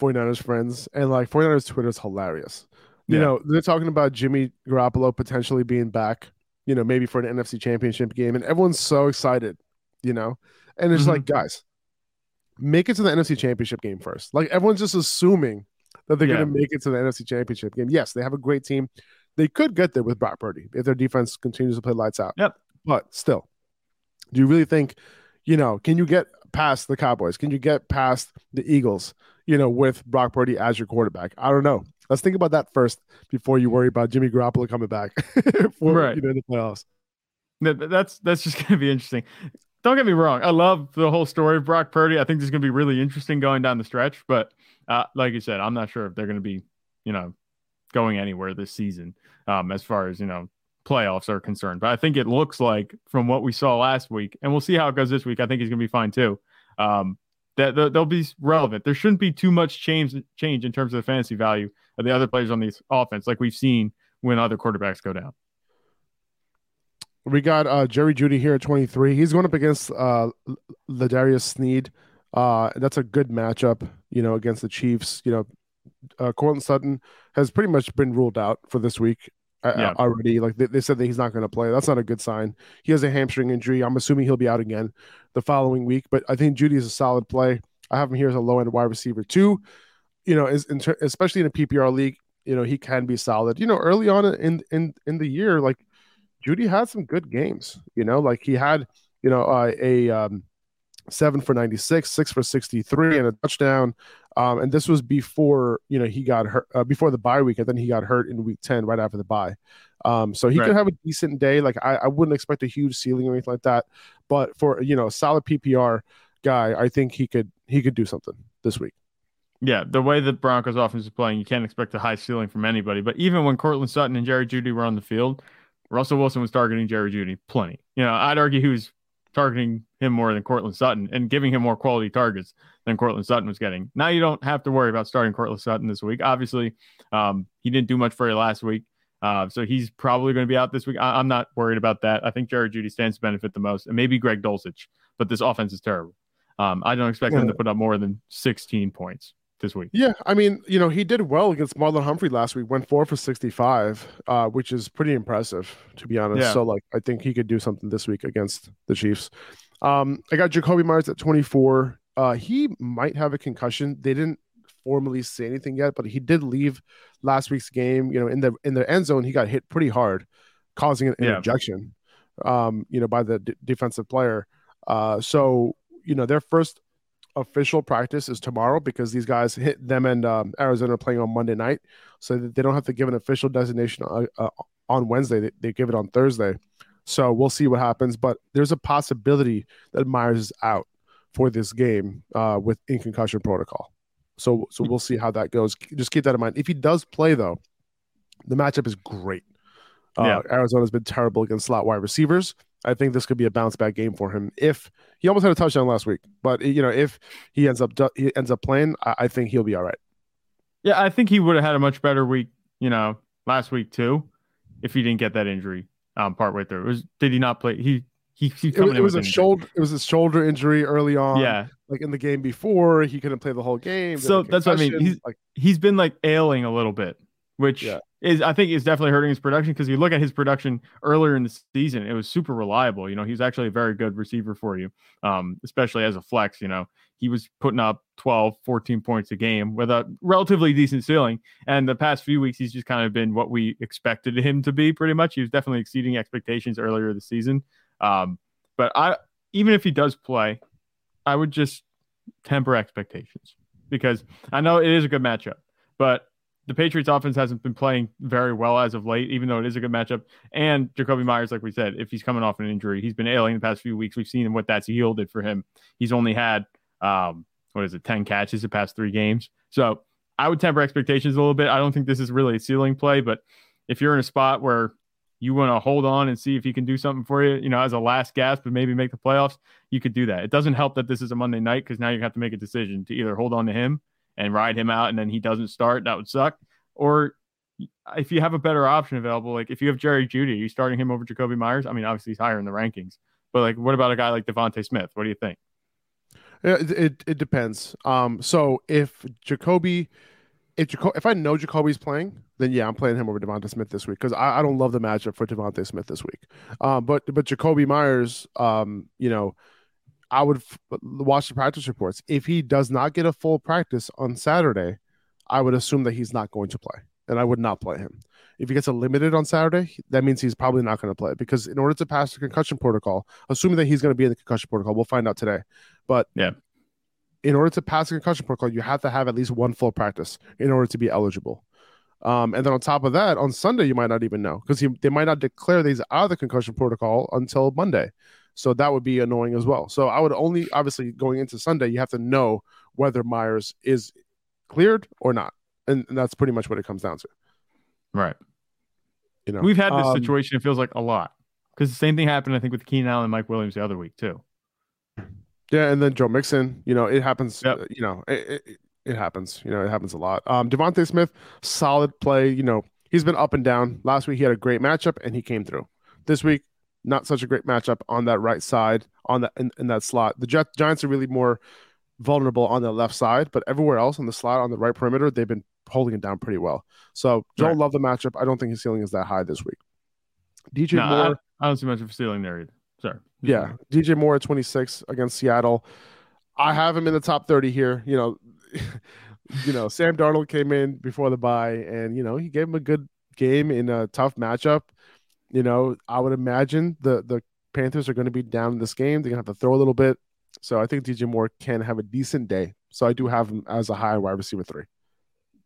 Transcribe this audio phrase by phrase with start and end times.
[0.00, 2.66] 49ers friends, and like 49ers Twitter is hilarious.
[3.08, 3.24] You Yeah.
[3.24, 6.28] know, they're talking about Jimmy Garoppolo potentially being back,
[6.66, 9.56] you know, maybe for an NFC championship game, and everyone's so excited,
[10.02, 10.38] you know,
[10.76, 11.08] and it's Mhm.
[11.08, 11.62] like, guys,
[12.58, 14.34] make it to the NFC championship game first.
[14.34, 15.66] Like everyone's just assuming
[16.06, 16.36] that they're Yeah.
[16.36, 17.88] going to make it to the NFC championship game.
[17.88, 18.88] Yes, they have a great team.
[19.36, 22.34] They could get there with Brock Purdy if their defense continues to play lights out.
[22.36, 22.56] Yep.
[22.84, 23.48] But still,
[24.32, 24.94] do you really think,
[25.44, 27.36] you know, can you get past the Cowboys?
[27.36, 29.14] Can you get past the Eagles,
[29.46, 31.32] you know, with Brock Purdy as your quarterback?
[31.38, 31.84] I don't know.
[32.10, 33.00] Let's think about that first
[33.30, 35.12] before you worry about Jimmy Garoppolo coming back
[35.78, 36.16] for Right.
[36.16, 36.84] you know, the playoffs.
[37.62, 39.22] That- that- That's that's just going to be interesting.
[39.82, 40.42] Don't get me wrong.
[40.42, 42.18] I love the whole story of Brock Purdy.
[42.18, 44.22] I think this is going to be really interesting going down the stretch.
[44.28, 44.52] But
[44.88, 46.62] uh, like you said, I'm not sure if they're going to be,
[47.04, 47.32] you know,
[47.94, 49.14] going anywhere this season
[49.48, 50.48] um, as far as you know
[50.84, 51.80] playoffs are concerned.
[51.80, 54.74] But I think it looks like from what we saw last week, and we'll see
[54.74, 55.40] how it goes this week.
[55.40, 56.38] I think he's going to be fine too.
[56.78, 57.16] Um,
[57.60, 58.84] that they'll be relevant.
[58.84, 62.14] There shouldn't be too much change change in terms of the fantasy value of the
[62.14, 65.32] other players on this offense, like we've seen when other quarterbacks go down.
[67.24, 69.14] We got uh, Jerry Jeudy here at 23.
[69.14, 70.30] He's going up against uh,
[70.88, 71.92] L'Jarius Sneed.
[72.32, 75.20] Uh, that's a good matchup, you know, against the Chiefs.
[75.24, 75.46] You know,
[76.18, 77.00] uh, Courtland Sutton
[77.34, 79.30] has pretty much been ruled out for this week
[79.64, 79.92] Yeah.
[79.98, 80.40] already.
[80.40, 81.70] Like they, they said that he's not going to play.
[81.70, 82.54] That's not a good sign.
[82.82, 83.82] He has a hamstring injury.
[83.82, 84.92] I'm assuming he'll be out again
[85.34, 86.04] the following week.
[86.10, 87.60] But I think Jeudy is a solid play.
[87.90, 89.60] I have him here as a low end wide receiver too.
[90.24, 92.16] You know, is in ter- especially in a PPR league.
[92.44, 93.60] You know, he can be solid.
[93.60, 95.76] You know, early on in in in the year, like
[96.46, 97.78] Jeudy had some good games.
[97.94, 98.86] You know, like he had
[99.22, 100.44] you know uh, a um,
[101.10, 103.94] seven for 96, six for 63, and a touchdown.
[104.36, 107.58] Um, and this was before you know he got hurt uh, before the bye week,
[107.58, 109.54] and then he got hurt in week 10 right after the bye.
[110.04, 110.66] Um, so he Right.
[110.66, 111.60] could have a decent day.
[111.60, 113.86] Like I, I wouldn't expect a huge ceiling or anything like that,
[114.28, 116.00] but for you know a solid PPR
[116.42, 118.94] guy, I think he could he could do something this week.
[119.62, 122.64] Yeah, the way the Broncos offense is playing, you can't expect a high ceiling from
[122.64, 123.02] anybody.
[123.02, 125.42] But even when Courtland Sutton and Jerry Jeudy were on the field,
[125.90, 127.78] Russell Wilson was targeting Jerry Jeudy plenty.
[127.94, 128.90] You know, I'd argue he was
[129.34, 132.54] targeting him more than Courtland Sutton and giving him more quality targets
[132.86, 133.90] than Courtland Sutton was getting.
[133.94, 136.20] Now you don't have to worry about starting Courtland Sutton this week.
[136.22, 136.72] Obviously,
[137.12, 138.82] um, he didn't do much for you last week.
[139.22, 140.96] Uh, so he's probably going to be out this week.
[140.98, 142.24] I- I'm not worried about that.
[142.26, 144.86] I think Jerry Jeudy stands to benefit the most, and maybe Greg Dulcich,
[145.18, 146.14] but this offense is terrible.
[146.58, 147.52] Um, I don't expect them Yeah.
[147.52, 149.34] to put up more than 16 points.
[149.60, 149.90] This week.
[149.92, 152.70] Yeah, I mean, you know, he did well against Marlon Humphrey last week.
[152.70, 156.40] Went four for sixty-five, uh, which is pretty impressive, to be honest.
[156.40, 156.52] Yeah.
[156.54, 159.28] So, like, I think he could do something this week against the Chiefs.
[159.82, 161.98] Um, I got Jakobi Meyers at twenty-four.
[162.16, 163.98] Uh, he might have a concussion.
[164.00, 164.38] They didn't
[164.82, 166.80] formally say anything yet, but he did leave
[167.22, 168.10] last week's game.
[168.12, 170.26] You know, in the in the end zone, he got hit pretty hard,
[170.74, 171.38] causing an, Yeah.
[171.38, 171.94] ejection.
[172.42, 174.46] Um, you know, by the d- defensive player.
[174.86, 176.80] Uh, so you know, their first
[177.36, 181.54] official practice is tomorrow because these guys hit them and um, Arizona playing on Monday
[181.54, 181.80] night,
[182.18, 184.50] so that they don't have to give an official designation uh, uh,
[184.88, 185.40] on Wednesday.
[185.40, 186.54] They, they give it on Thursday,
[187.04, 188.16] so we'll see what happens.
[188.16, 190.86] But there's a possibility that Meyers is out
[191.34, 193.92] for this game uh, with in concussion protocol.
[194.38, 195.74] So so we'll see how that goes.
[195.94, 196.58] Just keep that in mind.
[196.58, 197.58] If he does play though,
[198.46, 199.44] the matchup is great.
[200.18, 200.40] Uh, Yeah.
[200.50, 202.54] Arizona's been terrible against slot wide receivers.
[202.84, 204.50] I think this could be a bounce back game for him.
[204.56, 207.18] If he almost had a touchdown last week, but you know if
[207.52, 209.98] he ends up he ends up playing, I, I think he'll be all right.
[210.82, 213.90] Yeah, I think he would have had a much better week, you know, last week
[213.90, 214.24] too,
[214.82, 216.82] if he didn't get that injury um partway through.
[216.82, 217.76] It was did he not play?
[217.76, 219.30] He he he's It, was- it was a injury.
[219.30, 219.66] shoulder.
[219.74, 221.38] It was a shoulder injury early on.
[221.40, 224.16] Yeah, like in the game before, he couldn't play the whole game.
[224.18, 224.98] So that's what I mean.
[225.00, 227.18] He's- like he's been like ailing a little bit,
[227.60, 227.98] which Yeah.
[228.22, 231.36] is I think is definitely hurting his production because you look at his production earlier
[231.36, 233.08] in the season, it was super reliable.
[233.08, 234.90] You know, he's actually a very good receiver for you,
[235.22, 236.62] um, especially as a flex.
[236.62, 236.86] You know,
[237.18, 241.40] he was putting up 12, 14 points a game with a relatively decent ceiling.
[241.66, 244.72] And the past few weeks, he's just kind of been what we expected him to
[244.72, 245.34] be pretty much.
[245.34, 247.62] He was definitely exceeding expectations earlier this season.
[248.00, 248.38] Um,
[248.78, 249.16] but I,
[249.52, 250.60] even if he does play,
[251.26, 251.82] I would just
[252.44, 253.54] temper expectations
[253.90, 255.56] because I know it is a good matchup,
[255.98, 256.26] but
[256.70, 259.74] the Patriots offense hasn't been playing very well as of late, even though it is
[259.74, 260.22] a good matchup.
[260.52, 263.54] And Jakobi Meyers, like we said, if he's coming off an injury, he's been ailing
[263.54, 264.16] the past few weeks.
[264.16, 265.64] We've seen what that's yielded for him.
[265.98, 266.66] He's only had
[267.00, 269.50] um, what is it, 10 catches the past three games.
[269.70, 270.02] So
[270.38, 271.66] I would temper expectations a little bit.
[271.66, 273.40] I don't think this is really a ceiling play, but
[273.88, 274.92] if you're in a spot where
[275.40, 277.68] you want to hold on and see if he can do something for you, you
[277.68, 279.56] know, as a last gasp, but maybe make the playoffs,
[279.90, 280.44] you could do that.
[280.44, 282.52] It doesn't help that this is a Monday night because now you have to make
[282.52, 284.00] a decision to either hold on to him
[284.36, 286.04] and ride him out and then he doesn't start.
[286.04, 286.56] That would suck.
[286.94, 287.34] Or
[288.16, 290.68] if you have a better option available, like if you have Jerry Jeudy, are you
[290.68, 291.86] starting him over Jakobi Meyers?
[291.86, 293.16] I mean, obviously he's higher in the rankings,
[293.52, 295.10] but like, what about a guy like DeVonta Smith?
[295.14, 295.58] What do you think?
[296.62, 297.96] It, it it depends.
[298.04, 300.08] Um, so if Jakobi,
[300.76, 303.88] if Jaco- if I know Jakobi's playing, then yeah, I'm playing him over DeVonta Smith
[303.88, 306.42] this week because I, I don't love the matchup for DeVonta Smith this week.
[306.80, 309.56] Um, but but Jakobi Meyers, um, you know,
[310.30, 312.22] I would f- watch the practice reports.
[312.28, 314.98] If he does not get a full practice on Saturday,
[315.48, 318.20] I would assume that he's not going to play, and I would not play him.
[318.58, 321.32] If he gets a limited on Saturday, that means he's probably not going to play
[321.36, 324.30] because in order to pass the concussion protocol, assuming that he's going to be in
[324.30, 325.60] the concussion protocol, we'll find out today.
[326.06, 326.50] But Yeah.
[327.42, 329.92] in order to pass the concussion protocol, you have to have at least one full
[329.92, 331.64] practice in order to be eligible.
[332.22, 334.84] Um, and then on top of that, on Sunday you might not even know because
[335.00, 338.10] they might not declare these out of the concussion protocol until Monday.
[338.60, 339.88] So that would be annoying as well.
[339.88, 342.62] So I would only obviously going into Sunday, you have to know
[342.94, 344.12] whether Meyers is
[344.68, 345.54] cleared or not,
[345.86, 347.28] and, and that's pretty much what it comes down to.
[348.12, 348.36] Right.
[349.46, 351.32] You know, We've had this Um, situation, it feels like a lot
[351.74, 353.96] because the same thing happened, I think, with Keenan Allen and Mike Williams the other
[353.96, 354.42] week, too.
[355.70, 357.62] Yeah, and then Joe Mixon, you know, it happens.
[357.64, 357.78] Yep.
[357.80, 359.62] uh, You know, it, it, it happens.
[359.64, 360.42] You know, it happens a lot.
[360.46, 361.32] Um, DeVonta Smith,
[361.62, 362.48] solid play.
[362.48, 364.00] You know, he's been up and down.
[364.04, 365.88] Last week he had a great matchup and he came through.
[366.26, 366.62] This week,
[367.04, 370.38] not such a great matchup on that right side on that in, in that slot.
[370.38, 371.60] The Jet, Giants are really more
[372.18, 375.30] vulnerable on the left side, but everywhere else on the slot on the right perimeter,
[375.30, 376.84] they've been holding it down pretty well.
[377.14, 377.76] So don't Right.
[377.78, 378.40] love the matchup.
[378.40, 379.78] I don't think his ceiling is that high this week.
[380.74, 381.40] DJ No, Moore.
[381.60, 382.72] I, I don't see much of a ceiling there either.
[383.00, 383.18] Sorry.
[383.42, 385.84] Yeah, DJ Moore at 26 against Seattle.
[386.58, 388.02] I have him in the top 30 here.
[388.04, 388.36] You know,
[389.64, 392.74] you know, Sam Darnold came in before the bye, and you know he gave him
[392.74, 394.82] a good game in a tough matchup.
[395.50, 397.42] You know, I would imagine the the
[397.72, 399.22] Panthers are going to be down in this game.
[399.22, 400.18] They're going to have to throw a little bit.
[400.62, 402.74] So I think DJ Moore can have a decent day.
[402.90, 404.84] So I do have him as a high wide receiver three.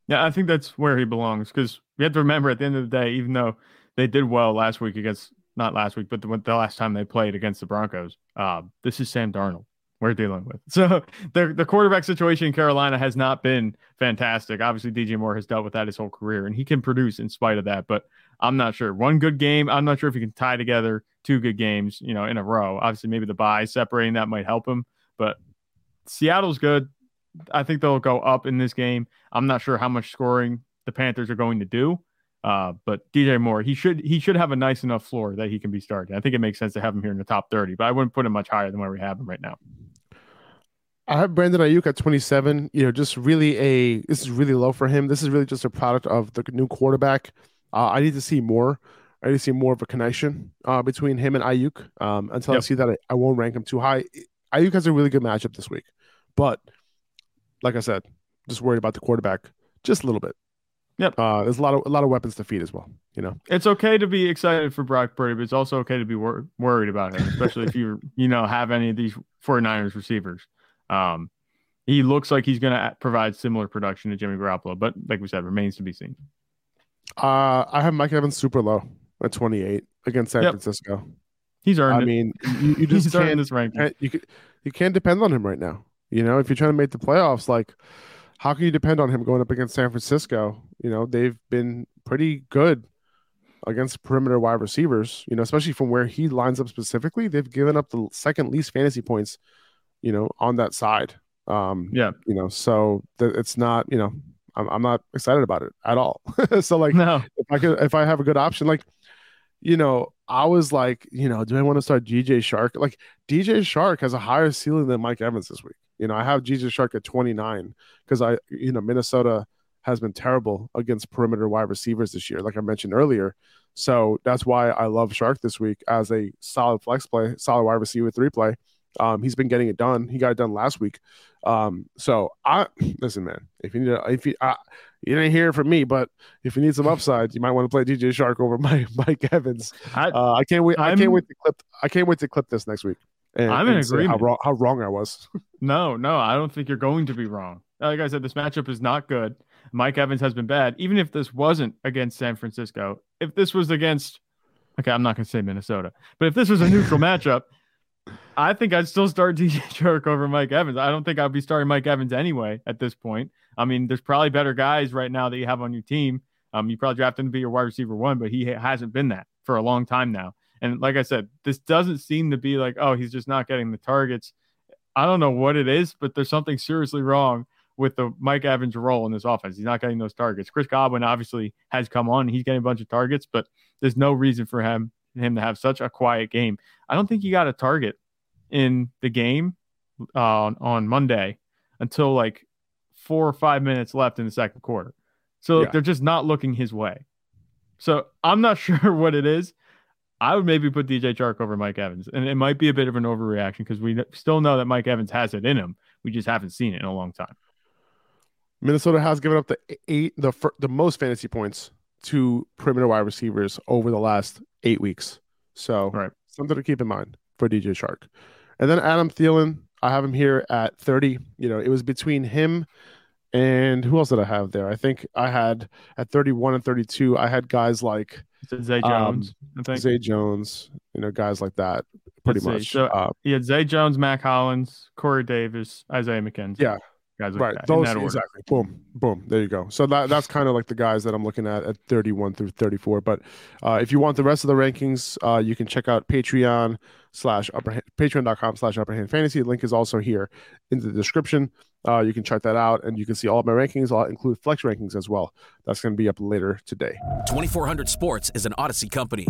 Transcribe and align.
Yeah, 0.06 0.22
I 0.22 0.30
think 0.30 0.48
that's 0.48 0.76
where 0.76 0.98
he 0.98 1.04
belongs 1.04 1.48
because 1.48 1.80
we 1.96 2.04
have 2.04 2.12
to 2.12 2.18
remember 2.18 2.50
at 2.50 2.58
the 2.58 2.66
end 2.66 2.76
of 2.76 2.90
the 2.90 2.96
day, 2.96 3.12
even 3.12 3.32
though 3.32 3.56
they 3.96 4.06
did 4.06 4.24
well 4.24 4.52
last 4.52 4.80
week 4.80 4.96
against 4.96 5.32
not 5.56 5.72
last 5.72 5.96
week, 5.96 6.08
but 6.10 6.20
the, 6.20 6.28
the 6.44 6.54
last 6.54 6.76
time 6.76 6.92
they 6.92 7.04
played 7.04 7.34
against 7.34 7.60
the 7.60 7.66
Broncos, 7.66 8.18
uh, 8.36 8.62
this 8.82 9.00
is 9.00 9.08
Sam 9.08 9.32
Darnold 9.32 9.64
we're 10.04 10.14
dealing 10.14 10.44
with. 10.44 10.60
So 10.68 11.02
the 11.32 11.54
the 11.54 11.64
quarterback 11.64 12.04
situation 12.04 12.46
in 12.46 12.52
Carolina 12.52 12.98
has 12.98 13.16
not 13.16 13.42
been 13.42 13.74
fantastic. 13.98 14.60
Obviously, 14.60 14.92
DJ 14.92 15.18
Moore 15.18 15.34
has 15.34 15.46
dealt 15.46 15.64
with 15.64 15.72
that 15.72 15.86
his 15.86 15.96
whole 15.96 16.10
career, 16.10 16.46
and 16.46 16.54
he 16.54 16.64
can 16.64 16.82
produce 16.82 17.18
in 17.18 17.28
spite 17.28 17.58
of 17.58 17.64
that. 17.64 17.86
But 17.86 18.04
I'm 18.40 18.56
not 18.56 18.74
sure. 18.74 18.92
One 18.92 19.18
good 19.18 19.38
game, 19.38 19.68
I'm 19.68 19.84
not 19.84 19.98
sure 19.98 20.08
if 20.08 20.14
he 20.14 20.20
can 20.20 20.32
tie 20.32 20.56
together 20.56 21.04
two 21.22 21.40
good 21.40 21.56
games, 21.56 22.00
you 22.00 22.12
know, 22.12 22.26
in 22.26 22.36
a 22.36 22.42
row. 22.42 22.78
Obviously, 22.80 23.10
maybe 23.10 23.26
the 23.26 23.34
bye 23.34 23.64
separating 23.64 24.14
that 24.14 24.28
might 24.28 24.46
help 24.46 24.68
him, 24.68 24.84
but 25.16 25.38
Seattle's 26.06 26.58
good. 26.58 26.88
I 27.50 27.62
think 27.62 27.80
they'll 27.80 27.98
go 27.98 28.20
up 28.20 28.46
in 28.46 28.58
this 28.58 28.74
game. 28.74 29.06
I'm 29.32 29.46
not 29.46 29.62
sure 29.62 29.78
how 29.78 29.88
much 29.88 30.12
scoring 30.12 30.60
the 30.86 30.92
Panthers 30.92 31.30
are 31.30 31.34
going 31.34 31.60
to 31.60 31.64
do. 31.64 32.00
Uh, 32.44 32.74
but 32.84 33.10
DJ 33.10 33.40
Moore, 33.40 33.62
he 33.62 33.74
should 33.74 34.00
he 34.00 34.20
should 34.20 34.36
have 34.36 34.52
a 34.52 34.56
nice 34.56 34.84
enough 34.84 35.02
floor 35.06 35.34
that 35.34 35.48
he 35.48 35.58
can 35.58 35.70
be 35.70 35.80
started. 35.80 36.14
I 36.14 36.20
think 36.20 36.34
it 36.34 36.40
makes 36.40 36.58
sense 36.58 36.74
to 36.74 36.80
have 36.80 36.94
him 36.94 37.00
here 37.00 37.10
in 37.10 37.16
the 37.16 37.24
top 37.24 37.50
30, 37.50 37.74
but 37.74 37.84
I 37.84 37.90
wouldn't 37.90 38.12
put 38.12 38.26
him 38.26 38.32
much 38.32 38.50
higher 38.50 38.70
than 38.70 38.80
where 38.80 38.90
we 38.90 39.00
have 39.00 39.18
him 39.18 39.26
right 39.26 39.40
now. 39.40 39.56
I 41.06 41.18
have 41.18 41.34
Brandon 41.34 41.60
Aiyuk 41.60 41.86
at 41.86 41.96
27. 41.96 42.70
You 42.72 42.84
know, 42.84 42.92
just 42.92 43.16
really 43.16 43.56
a 43.58 44.00
this 44.02 44.22
is 44.22 44.30
really 44.30 44.54
low 44.54 44.72
for 44.72 44.88
him. 44.88 45.08
This 45.08 45.22
is 45.22 45.30
really 45.30 45.46
just 45.46 45.64
a 45.64 45.70
product 45.70 46.06
of 46.06 46.32
the 46.32 46.44
new 46.52 46.66
quarterback. 46.66 47.32
Uh, 47.72 47.88
I 47.88 48.00
need 48.00 48.14
to 48.14 48.20
see 48.20 48.40
more. 48.40 48.80
I 49.22 49.28
need 49.28 49.34
to 49.34 49.38
see 49.38 49.52
more 49.52 49.72
of 49.72 49.82
a 49.82 49.86
connection 49.86 50.52
uh, 50.64 50.82
between 50.82 51.18
him 51.18 51.34
and 51.34 51.44
Aiyuk. 51.44 51.88
Um, 52.00 52.30
until 52.32 52.54
yep. 52.54 52.62
I 52.62 52.64
see 52.64 52.74
that, 52.74 52.88
I, 52.88 52.96
I, 53.08 53.14
won't 53.14 53.38
rank 53.38 53.56
him 53.56 53.64
too 53.64 53.80
high. 53.80 54.04
Aiyuk 54.52 54.72
has 54.74 54.86
a 54.86 54.92
really 54.92 55.08
good 55.08 55.22
matchup 55.22 55.56
this 55.56 55.70
week, 55.70 55.84
but 56.36 56.60
like 57.62 57.74
I 57.74 57.80
said, 57.80 58.02
just 58.48 58.60
worried 58.60 58.78
about 58.78 58.94
the 58.94 59.00
quarterback 59.00 59.50
just 59.82 60.02
a 60.02 60.06
little 60.06 60.20
bit. 60.20 60.36
Yep. 60.98 61.14
Uh, 61.18 61.42
there's 61.42 61.58
a 61.58 61.62
lot 61.62 61.74
of 61.74 61.82
a 61.86 61.88
lot 61.88 62.04
of 62.04 62.10
weapons 62.10 62.36
to 62.36 62.44
feed 62.44 62.62
as 62.62 62.72
well. 62.72 62.88
You 63.16 63.22
know, 63.22 63.36
it's 63.48 63.66
okay 63.66 63.98
to 63.98 64.06
be 64.06 64.28
excited 64.28 64.72
for 64.72 64.84
Brock 64.84 65.16
Purdy, 65.16 65.34
but 65.34 65.42
it's 65.42 65.52
also 65.52 65.78
okay 65.78 65.98
to 65.98 66.04
be 66.04 66.14
wor- 66.14 66.46
worried 66.58 66.88
about 66.88 67.18
him, 67.18 67.26
especially 67.28 67.64
if 67.64 67.74
you 67.74 68.00
you 68.16 68.28
know 68.28 68.46
have 68.46 68.70
any 68.70 68.90
of 68.90 68.96
these 68.96 69.14
49ers 69.44 69.94
receivers. 69.94 70.46
Um, 70.90 71.30
he 71.86 72.02
looks 72.02 72.30
like 72.30 72.46
he's 72.46 72.58
going 72.58 72.72
to 72.72 72.96
provide 73.00 73.36
similar 73.36 73.68
production 73.68 74.10
to 74.10 74.16
Jimmy 74.16 74.36
Garoppolo, 74.36 74.78
but 74.78 74.94
like 75.08 75.20
we 75.20 75.28
said, 75.28 75.44
remains 75.44 75.76
to 75.76 75.82
be 75.82 75.92
seen. 75.92 76.16
Uh, 77.16 77.64
I 77.70 77.82
have 77.82 77.92
Mike 77.94 78.12
Evans 78.12 78.36
super 78.36 78.62
low 78.62 78.82
at 79.22 79.32
28 79.32 79.84
against 80.06 80.32
San 80.32 80.42
yep. 80.42 80.52
Francisco. 80.52 81.06
He's 81.62 81.78
earned. 81.78 81.96
I 81.96 82.02
it. 82.02 82.06
mean, 82.06 82.32
you, 82.60 82.74
you 82.80 82.86
just 82.86 83.12
can't, 83.12 83.36
this 83.36 83.50
ranking. 83.50 83.92
You, 83.98 84.20
you 84.64 84.72
can't 84.72 84.94
depend 84.94 85.22
on 85.22 85.32
him 85.32 85.46
right 85.46 85.58
now. 85.58 85.84
You 86.10 86.22
know, 86.22 86.38
if 86.38 86.48
you're 86.48 86.56
trying 86.56 86.70
to 86.70 86.76
make 86.76 86.90
the 86.90 86.98
playoffs, 86.98 87.48
like 87.48 87.74
how 88.38 88.54
can 88.54 88.64
you 88.64 88.70
depend 88.70 89.00
on 89.00 89.10
him 89.10 89.24
going 89.24 89.40
up 89.40 89.50
against 89.50 89.74
San 89.74 89.90
Francisco? 89.90 90.62
You 90.82 90.90
know, 90.90 91.06
they've 91.06 91.36
been 91.50 91.86
pretty 92.04 92.44
good 92.50 92.86
against 93.66 94.02
perimeter 94.02 94.38
wide 94.38 94.60
receivers, 94.60 95.24
you 95.26 95.36
know, 95.36 95.42
especially 95.42 95.72
from 95.72 95.88
where 95.88 96.06
he 96.06 96.28
lines 96.28 96.60
up 96.60 96.68
specifically. 96.68 97.28
They've 97.28 97.50
given 97.50 97.76
up 97.76 97.90
the 97.90 98.08
second 98.12 98.50
least 98.50 98.72
fantasy 98.72 99.00
points, 99.00 99.38
you 100.04 100.12
know, 100.12 100.28
on 100.38 100.56
that 100.56 100.74
side. 100.74 101.14
Um, 101.48 101.88
yeah, 101.92 102.10
you 102.26 102.34
know, 102.34 102.48
so 102.48 103.02
th- 103.18 103.32
it's 103.36 103.56
not, 103.56 103.86
you 103.90 103.96
know, 103.96 104.12
I'm, 104.54 104.68
I'm 104.68 104.82
not 104.82 105.00
excited 105.14 105.42
about 105.42 105.62
it 105.62 105.72
at 105.84 105.96
all. 105.96 106.20
so 106.60 106.76
like, 106.76 106.94
no, 106.94 107.22
if 107.38 107.46
I 107.50 107.58
could, 107.58 107.80
if 107.80 107.94
I 107.94 108.04
have 108.04 108.20
a 108.20 108.24
good 108.24 108.36
option, 108.36 108.66
like, 108.66 108.82
you 109.62 109.78
know, 109.78 110.12
I 110.28 110.44
was 110.44 110.72
like, 110.72 111.08
you 111.10 111.30
know, 111.30 111.42
do 111.44 111.56
I 111.56 111.62
want 111.62 111.78
to 111.78 111.82
start 111.82 112.04
DJ 112.04 112.38
Chark? 112.38 112.78
Like 112.78 112.98
DJ 113.28 113.60
Chark 113.60 114.00
has 114.00 114.12
a 114.12 114.18
higher 114.18 114.50
ceiling 114.52 114.88
than 114.88 115.00
Mike 115.00 115.22
Evans 115.22 115.48
this 115.48 115.64
week. 115.64 115.76
You 115.98 116.06
know, 116.06 116.14
I 116.14 116.22
have 116.22 116.42
DJ 116.42 116.64
Chark 116.64 116.94
at 116.94 117.02
29 117.02 117.74
because 118.04 118.20
I, 118.20 118.36
you 118.50 118.72
know, 118.72 118.82
Minnesota 118.82 119.46
has 119.82 120.00
been 120.00 120.12
terrible 120.12 120.68
against 120.74 121.10
perimeter 121.10 121.48
wide 121.48 121.70
receivers 121.70 122.12
this 122.12 122.28
year, 122.28 122.40
like 122.40 122.58
I 122.58 122.60
mentioned 122.60 122.92
earlier. 122.92 123.36
So 123.72 124.18
that's 124.22 124.44
why 124.44 124.68
I 124.68 124.86
love 124.86 125.12
Chark 125.12 125.40
this 125.40 125.58
week 125.58 125.82
as 125.88 126.12
a 126.12 126.30
solid 126.40 126.82
flex 126.82 127.06
play, 127.06 127.36
solid 127.38 127.64
wide 127.64 127.74
receiver 127.74 128.10
three 128.10 128.28
play. 128.28 128.54
Um, 129.00 129.22
he's 129.22 129.34
been 129.34 129.48
getting 129.48 129.68
it 129.68 129.76
done. 129.76 130.08
He 130.08 130.18
got 130.18 130.32
it 130.32 130.36
done 130.36 130.52
last 130.52 130.80
week. 130.80 131.00
Um, 131.44 131.86
so 131.98 132.30
I 132.44 132.66
listen, 133.00 133.24
man. 133.24 133.48
If 133.62 133.74
you 133.74 133.80
need, 133.80 133.90
a, 133.90 134.02
if 134.10 134.26
you, 134.26 134.34
I, 134.40 134.56
you 135.02 135.14
didn't 135.14 135.32
hear 135.32 135.52
from 135.52 135.68
me, 135.68 135.84
but 135.84 136.08
if 136.42 136.56
you 136.56 136.62
need 136.62 136.74
some 136.74 136.86
upside, 136.86 137.34
you 137.34 137.40
might 137.40 137.50
want 137.50 137.64
to 137.66 137.68
play 137.68 137.84
DJ 137.84 138.10
Chark 138.10 138.40
over 138.40 138.58
Mike 138.58 138.88
Mike 138.96 139.32
Evans. 139.32 139.72
I, 139.94 140.10
uh, 140.10 140.32
I 140.34 140.44
can't 140.44 140.64
wait. 140.64 140.78
I'm, 140.78 140.84
I 140.84 140.96
can 140.96 141.04
not 141.04 141.12
wait 141.12 141.28
to 141.28 141.34
clip. 141.42 141.62
I 141.82 141.88
can't 141.88 142.08
wait 142.08 142.18
to 142.20 142.28
clip 142.28 142.48
this 142.48 142.66
next 142.66 142.84
week. 142.84 142.98
And, 143.36 143.50
I'm 143.50 143.68
in 143.68 143.78
agreement. 143.78 144.10
How 144.10 144.24
wrong, 144.24 144.36
how 144.42 144.52
wrong 144.52 144.82
I 144.82 144.88
was. 144.88 145.28
no, 145.60 145.96
no, 145.96 146.16
I 146.16 146.34
don't 146.34 146.52
think 146.52 146.68
you're 146.68 146.78
going 146.78 147.06
to 147.06 147.14
be 147.14 147.26
wrong. 147.26 147.62
Like 147.80 148.00
I 148.00 148.06
said, 148.06 148.22
this 148.22 148.34
matchup 148.34 148.68
is 148.68 148.80
not 148.80 149.08
good. 149.08 149.34
Mike 149.72 149.98
Evans 149.98 150.20
has 150.20 150.34
been 150.34 150.46
bad. 150.46 150.76
Even 150.78 150.98
if 150.98 151.10
this 151.10 151.34
wasn't 151.34 151.74
against 151.82 152.16
San 152.16 152.36
Francisco, 152.36 153.00
if 153.20 153.34
this 153.34 153.52
was 153.52 153.70
against, 153.70 154.20
okay, 154.78 154.92
I'm 154.92 155.02
not 155.02 155.16
going 155.16 155.24
to 155.24 155.30
say 155.30 155.42
Minnesota, 155.42 155.92
but 156.18 156.26
if 156.26 156.34
this 156.34 156.48
was 156.48 156.60
a 156.60 156.70
neutral 156.70 157.00
matchup, 157.00 157.42
I 158.36 158.52
think 158.52 158.72
I'd 158.72 158.88
still 158.88 159.08
start 159.08 159.36
DJ 159.38 159.60
Chark 159.72 160.06
over 160.06 160.28
Mike 160.28 160.52
Evans. 160.52 160.76
I 160.76 160.90
don't 160.90 161.04
think 161.04 161.18
I'd 161.18 161.32
be 161.32 161.40
starting 161.40 161.68
Mike 161.68 161.86
Evans 161.86 162.12
anyway 162.12 162.60
at 162.66 162.78
this 162.78 162.94
point. 162.94 163.30
I 163.56 163.64
mean, 163.64 163.86
there's 163.86 164.00
probably 164.00 164.30
better 164.30 164.54
guys 164.54 164.92
right 164.92 165.10
now 165.10 165.28
that 165.28 165.36
you 165.36 165.46
have 165.46 165.62
on 165.62 165.72
your 165.72 165.82
team. 165.82 166.22
Um, 166.52 166.70
you 166.70 166.76
probably 166.76 166.96
drafted 166.96 167.24
him 167.24 167.26
to 167.28 167.32
be 167.32 167.40
your 167.40 167.50
wide 167.50 167.62
receiver 167.62 167.94
one, 167.94 168.18
but 168.18 168.30
he 168.30 168.46
hasn't 168.46 168.92
been 168.92 169.08
that 169.08 169.26
for 169.42 169.56
a 169.56 169.62
long 169.62 169.86
time 169.86 170.12
now. 170.12 170.34
And 170.60 170.80
like 170.80 170.96
I 170.96 171.02
said, 171.02 171.28
this 171.44 171.58
doesn't 171.58 171.98
seem 171.98 172.30
to 172.30 172.36
be 172.36 172.56
like, 172.56 172.76
oh, 172.78 172.94
he's 172.94 173.12
just 173.12 173.28
not 173.28 173.48
getting 173.48 173.70
the 173.70 173.78
targets. 173.78 174.32
I 174.96 175.04
don't 175.04 175.20
know 175.20 175.30
what 175.30 175.56
it 175.56 175.68
is, 175.68 175.94
but 175.98 176.14
there's 176.14 176.28
something 176.28 176.58
seriously 176.58 177.02
wrong 177.02 177.46
with 177.76 177.96
the 177.96 178.12
Mike 178.20 178.44
Evans 178.44 178.76
role 178.76 179.04
in 179.06 179.12
this 179.12 179.24
offense. 179.24 179.56
He's 179.56 179.64
not 179.64 179.80
getting 179.80 179.98
those 179.98 180.14
targets. 180.14 180.48
Chris 180.50 180.68
Godwin 180.68 181.02
obviously 181.02 181.52
has 181.70 181.88
come 181.88 182.08
on. 182.08 182.28
He's 182.28 182.44
getting 182.44 182.58
a 182.58 182.62
bunch 182.62 182.80
of 182.80 182.88
targets, 182.88 183.26
but 183.30 183.48
there's 183.80 183.96
no 183.96 184.12
reason 184.12 184.46
for 184.46 184.62
him 184.62 184.92
him 185.14 185.34
to 185.36 185.40
have 185.40 185.58
such 185.58 185.80
a 185.80 185.90
quiet 185.90 186.30
game. 186.30 186.58
I 186.88 186.94
don't 186.94 187.08
think 187.08 187.22
he 187.22 187.30
got 187.30 187.48
a 187.48 187.52
target 187.52 187.96
in 188.50 188.90
the 189.00 189.10
game 189.10 189.56
uh, 190.14 190.52
on 190.60 190.88
Monday 190.88 191.38
until 191.80 192.14
like 192.14 192.46
four 192.94 193.26
or 193.26 193.32
five 193.32 193.62
minutes 193.62 193.94
left 193.94 194.18
in 194.18 194.24
the 194.24 194.30
second 194.30 194.62
quarter. 194.62 194.94
So 195.40 195.62
yeah. 195.62 195.70
they're 195.70 195.80
just 195.80 196.02
not 196.02 196.24
looking 196.24 196.54
his 196.54 196.72
way. 196.72 197.04
So 197.78 198.06
I'm 198.22 198.40
not 198.40 198.58
sure 198.58 198.92
what 198.92 199.14
it 199.14 199.26
is. 199.26 199.52
I 200.20 200.36
would 200.36 200.46
maybe 200.46 200.70
put 200.70 200.86
DJ 200.86 201.14
Chark 201.14 201.40
over 201.40 201.56
Mike 201.56 201.78
Evans, 201.78 202.08
and 202.10 202.26
it 202.26 202.36
might 202.36 202.56
be 202.56 202.68
a 202.68 202.74
bit 202.74 202.88
of 202.88 202.96
an 202.96 203.02
overreaction 203.02 203.58
because 203.58 203.80
we 203.80 204.02
still 204.12 204.40
know 204.40 204.56
that 204.56 204.64
Mike 204.64 204.86
Evans 204.86 205.10
has 205.10 205.34
it 205.34 205.44
in 205.44 205.56
him. 205.56 205.76
We 206.02 206.12
just 206.12 206.26
haven't 206.26 206.50
seen 206.50 206.72
it 206.72 206.80
in 206.80 206.86
a 206.86 206.94
long 206.94 207.12
time. 207.12 207.34
Minnesota 208.62 209.00
has 209.00 209.20
given 209.20 209.36
up 209.36 209.48
the 209.48 209.58
eight 209.88 210.14
the 210.16 210.32
the 210.58 210.68
most 210.68 210.98
fantasy 210.98 211.28
points 211.28 211.70
to 212.04 212.46
perimeter 212.56 212.86
wide 212.86 213.00
receivers 213.00 213.60
over 213.68 213.90
the 213.90 213.98
last 213.98 214.40
eight 214.64 214.80
weeks. 214.80 215.20
So 215.54 215.90
right. 215.90 216.10
something 216.26 216.56
to 216.56 216.62
keep 216.62 216.80
in 216.80 216.86
mind 216.86 217.16
for 217.38 217.48
DJ 217.48 217.68
Chark. 217.68 218.08
And 218.58 218.70
then 218.70 218.78
Adam 218.80 219.10
Thielen, 219.10 219.58
I 219.82 219.90
have 219.90 220.04
him 220.04 220.12
here 220.12 220.44
at 220.50 220.78
30. 220.78 221.18
You 221.38 221.48
know, 221.48 221.58
it 221.58 221.68
was 221.68 221.82
between 221.82 222.24
him 222.24 222.66
and 223.34 223.84
who 223.84 223.98
else 223.98 224.10
did 224.10 224.20
I 224.20 224.24
have 224.24 224.52
there? 224.52 224.68
I 224.68 224.76
think 224.76 225.04
I 225.14 225.28
had 225.28 225.68
at 225.98 226.08
31 226.10 226.54
and 226.54 226.64
32, 226.64 227.18
I 227.18 227.26
had 227.26 227.48
guys 227.48 227.82
like 227.82 228.22
Zay 228.62 228.80
um, 228.80 228.90
Jones, 228.90 229.34
um, 229.56 229.60
I 229.60 229.62
think. 229.64 229.78
Zay 229.80 229.98
Jones, 229.98 230.70
you 230.94 231.00
know, 231.00 231.10
guys 231.10 231.40
like 231.40 231.56
that, 231.56 231.84
pretty 232.24 232.40
Let's 232.40 232.60
much. 232.60 232.70
So 232.70 232.86
uh, 232.86 233.10
he 233.22 233.32
had 233.32 233.44
Zay 233.44 233.64
Jones, 233.64 233.98
Mack 233.98 234.22
Hollins, 234.22 234.88
Corey 234.96 235.24
Davis, 235.24 235.84
Isaiah 235.92 236.22
McKenzie. 236.22 236.60
Yeah, 236.60 236.78
guys 237.18 237.34
like 237.34 237.40
right. 237.40 237.54
That, 237.54 237.66
Those 237.66 237.88
exactly. 237.88 238.42
Boom, 238.46 238.80
boom. 238.94 239.24
There 239.26 239.40
you 239.40 239.48
go. 239.48 239.68
So 239.68 239.86
that 239.86 240.08
that's 240.08 240.26
kind 240.26 240.48
of 240.48 240.54
like 240.54 240.66
the 240.66 240.74
guys 240.74 241.04
that 241.04 241.14
I'm 241.14 241.24
looking 241.24 241.46
at 241.46 241.64
at 241.64 241.76
31 241.88 242.34
through 242.34 242.50
34. 242.50 243.00
But 243.00 243.20
uh, 243.62 243.78
if 243.80 243.92
you 243.92 243.98
want 243.98 244.16
the 244.16 244.22
rest 244.22 244.44
of 244.44 244.48
the 244.48 244.54
rankings, 244.54 245.16
uh, 245.22 245.38
you 245.38 245.56
can 245.56 245.66
check 245.66 245.88
out 245.88 246.08
Patreon 246.08 246.78
slash 247.12 247.50
upper 247.54 247.80
patreon.com 247.98 248.56
slash 248.56 248.78
upper 248.78 248.94
hand 248.94 249.10
fantasy. 249.10 249.42
Link 249.42 249.64
is 249.64 249.72
also 249.72 249.98
here 249.98 250.30
in 250.70 250.80
the 250.80 250.92
description. 250.92 251.50
Uh, 251.86 252.00
you 252.00 252.14
can 252.14 252.22
check 252.22 252.42
that 252.42 252.56
out 252.56 252.82
and 252.84 252.98
you 252.98 253.04
can 253.04 253.14
see 253.14 253.28
all 253.28 253.40
of 253.40 253.46
my 253.46 253.52
rankings. 253.52 253.92
I'll 253.92 254.06
include 254.06 254.38
flex 254.38 254.62
rankings 254.62 254.96
as 254.96 255.08
well. 255.08 255.34
That's 255.66 255.80
going 255.80 255.92
to 255.92 255.96
be 255.96 256.08
up 256.08 256.16
later 256.18 256.58
today. 256.64 256.96
2400 257.28 257.88
Sports 257.88 258.30
is 258.34 258.46
an 258.46 258.54
Audacy 258.58 258.90
company. 258.90 259.26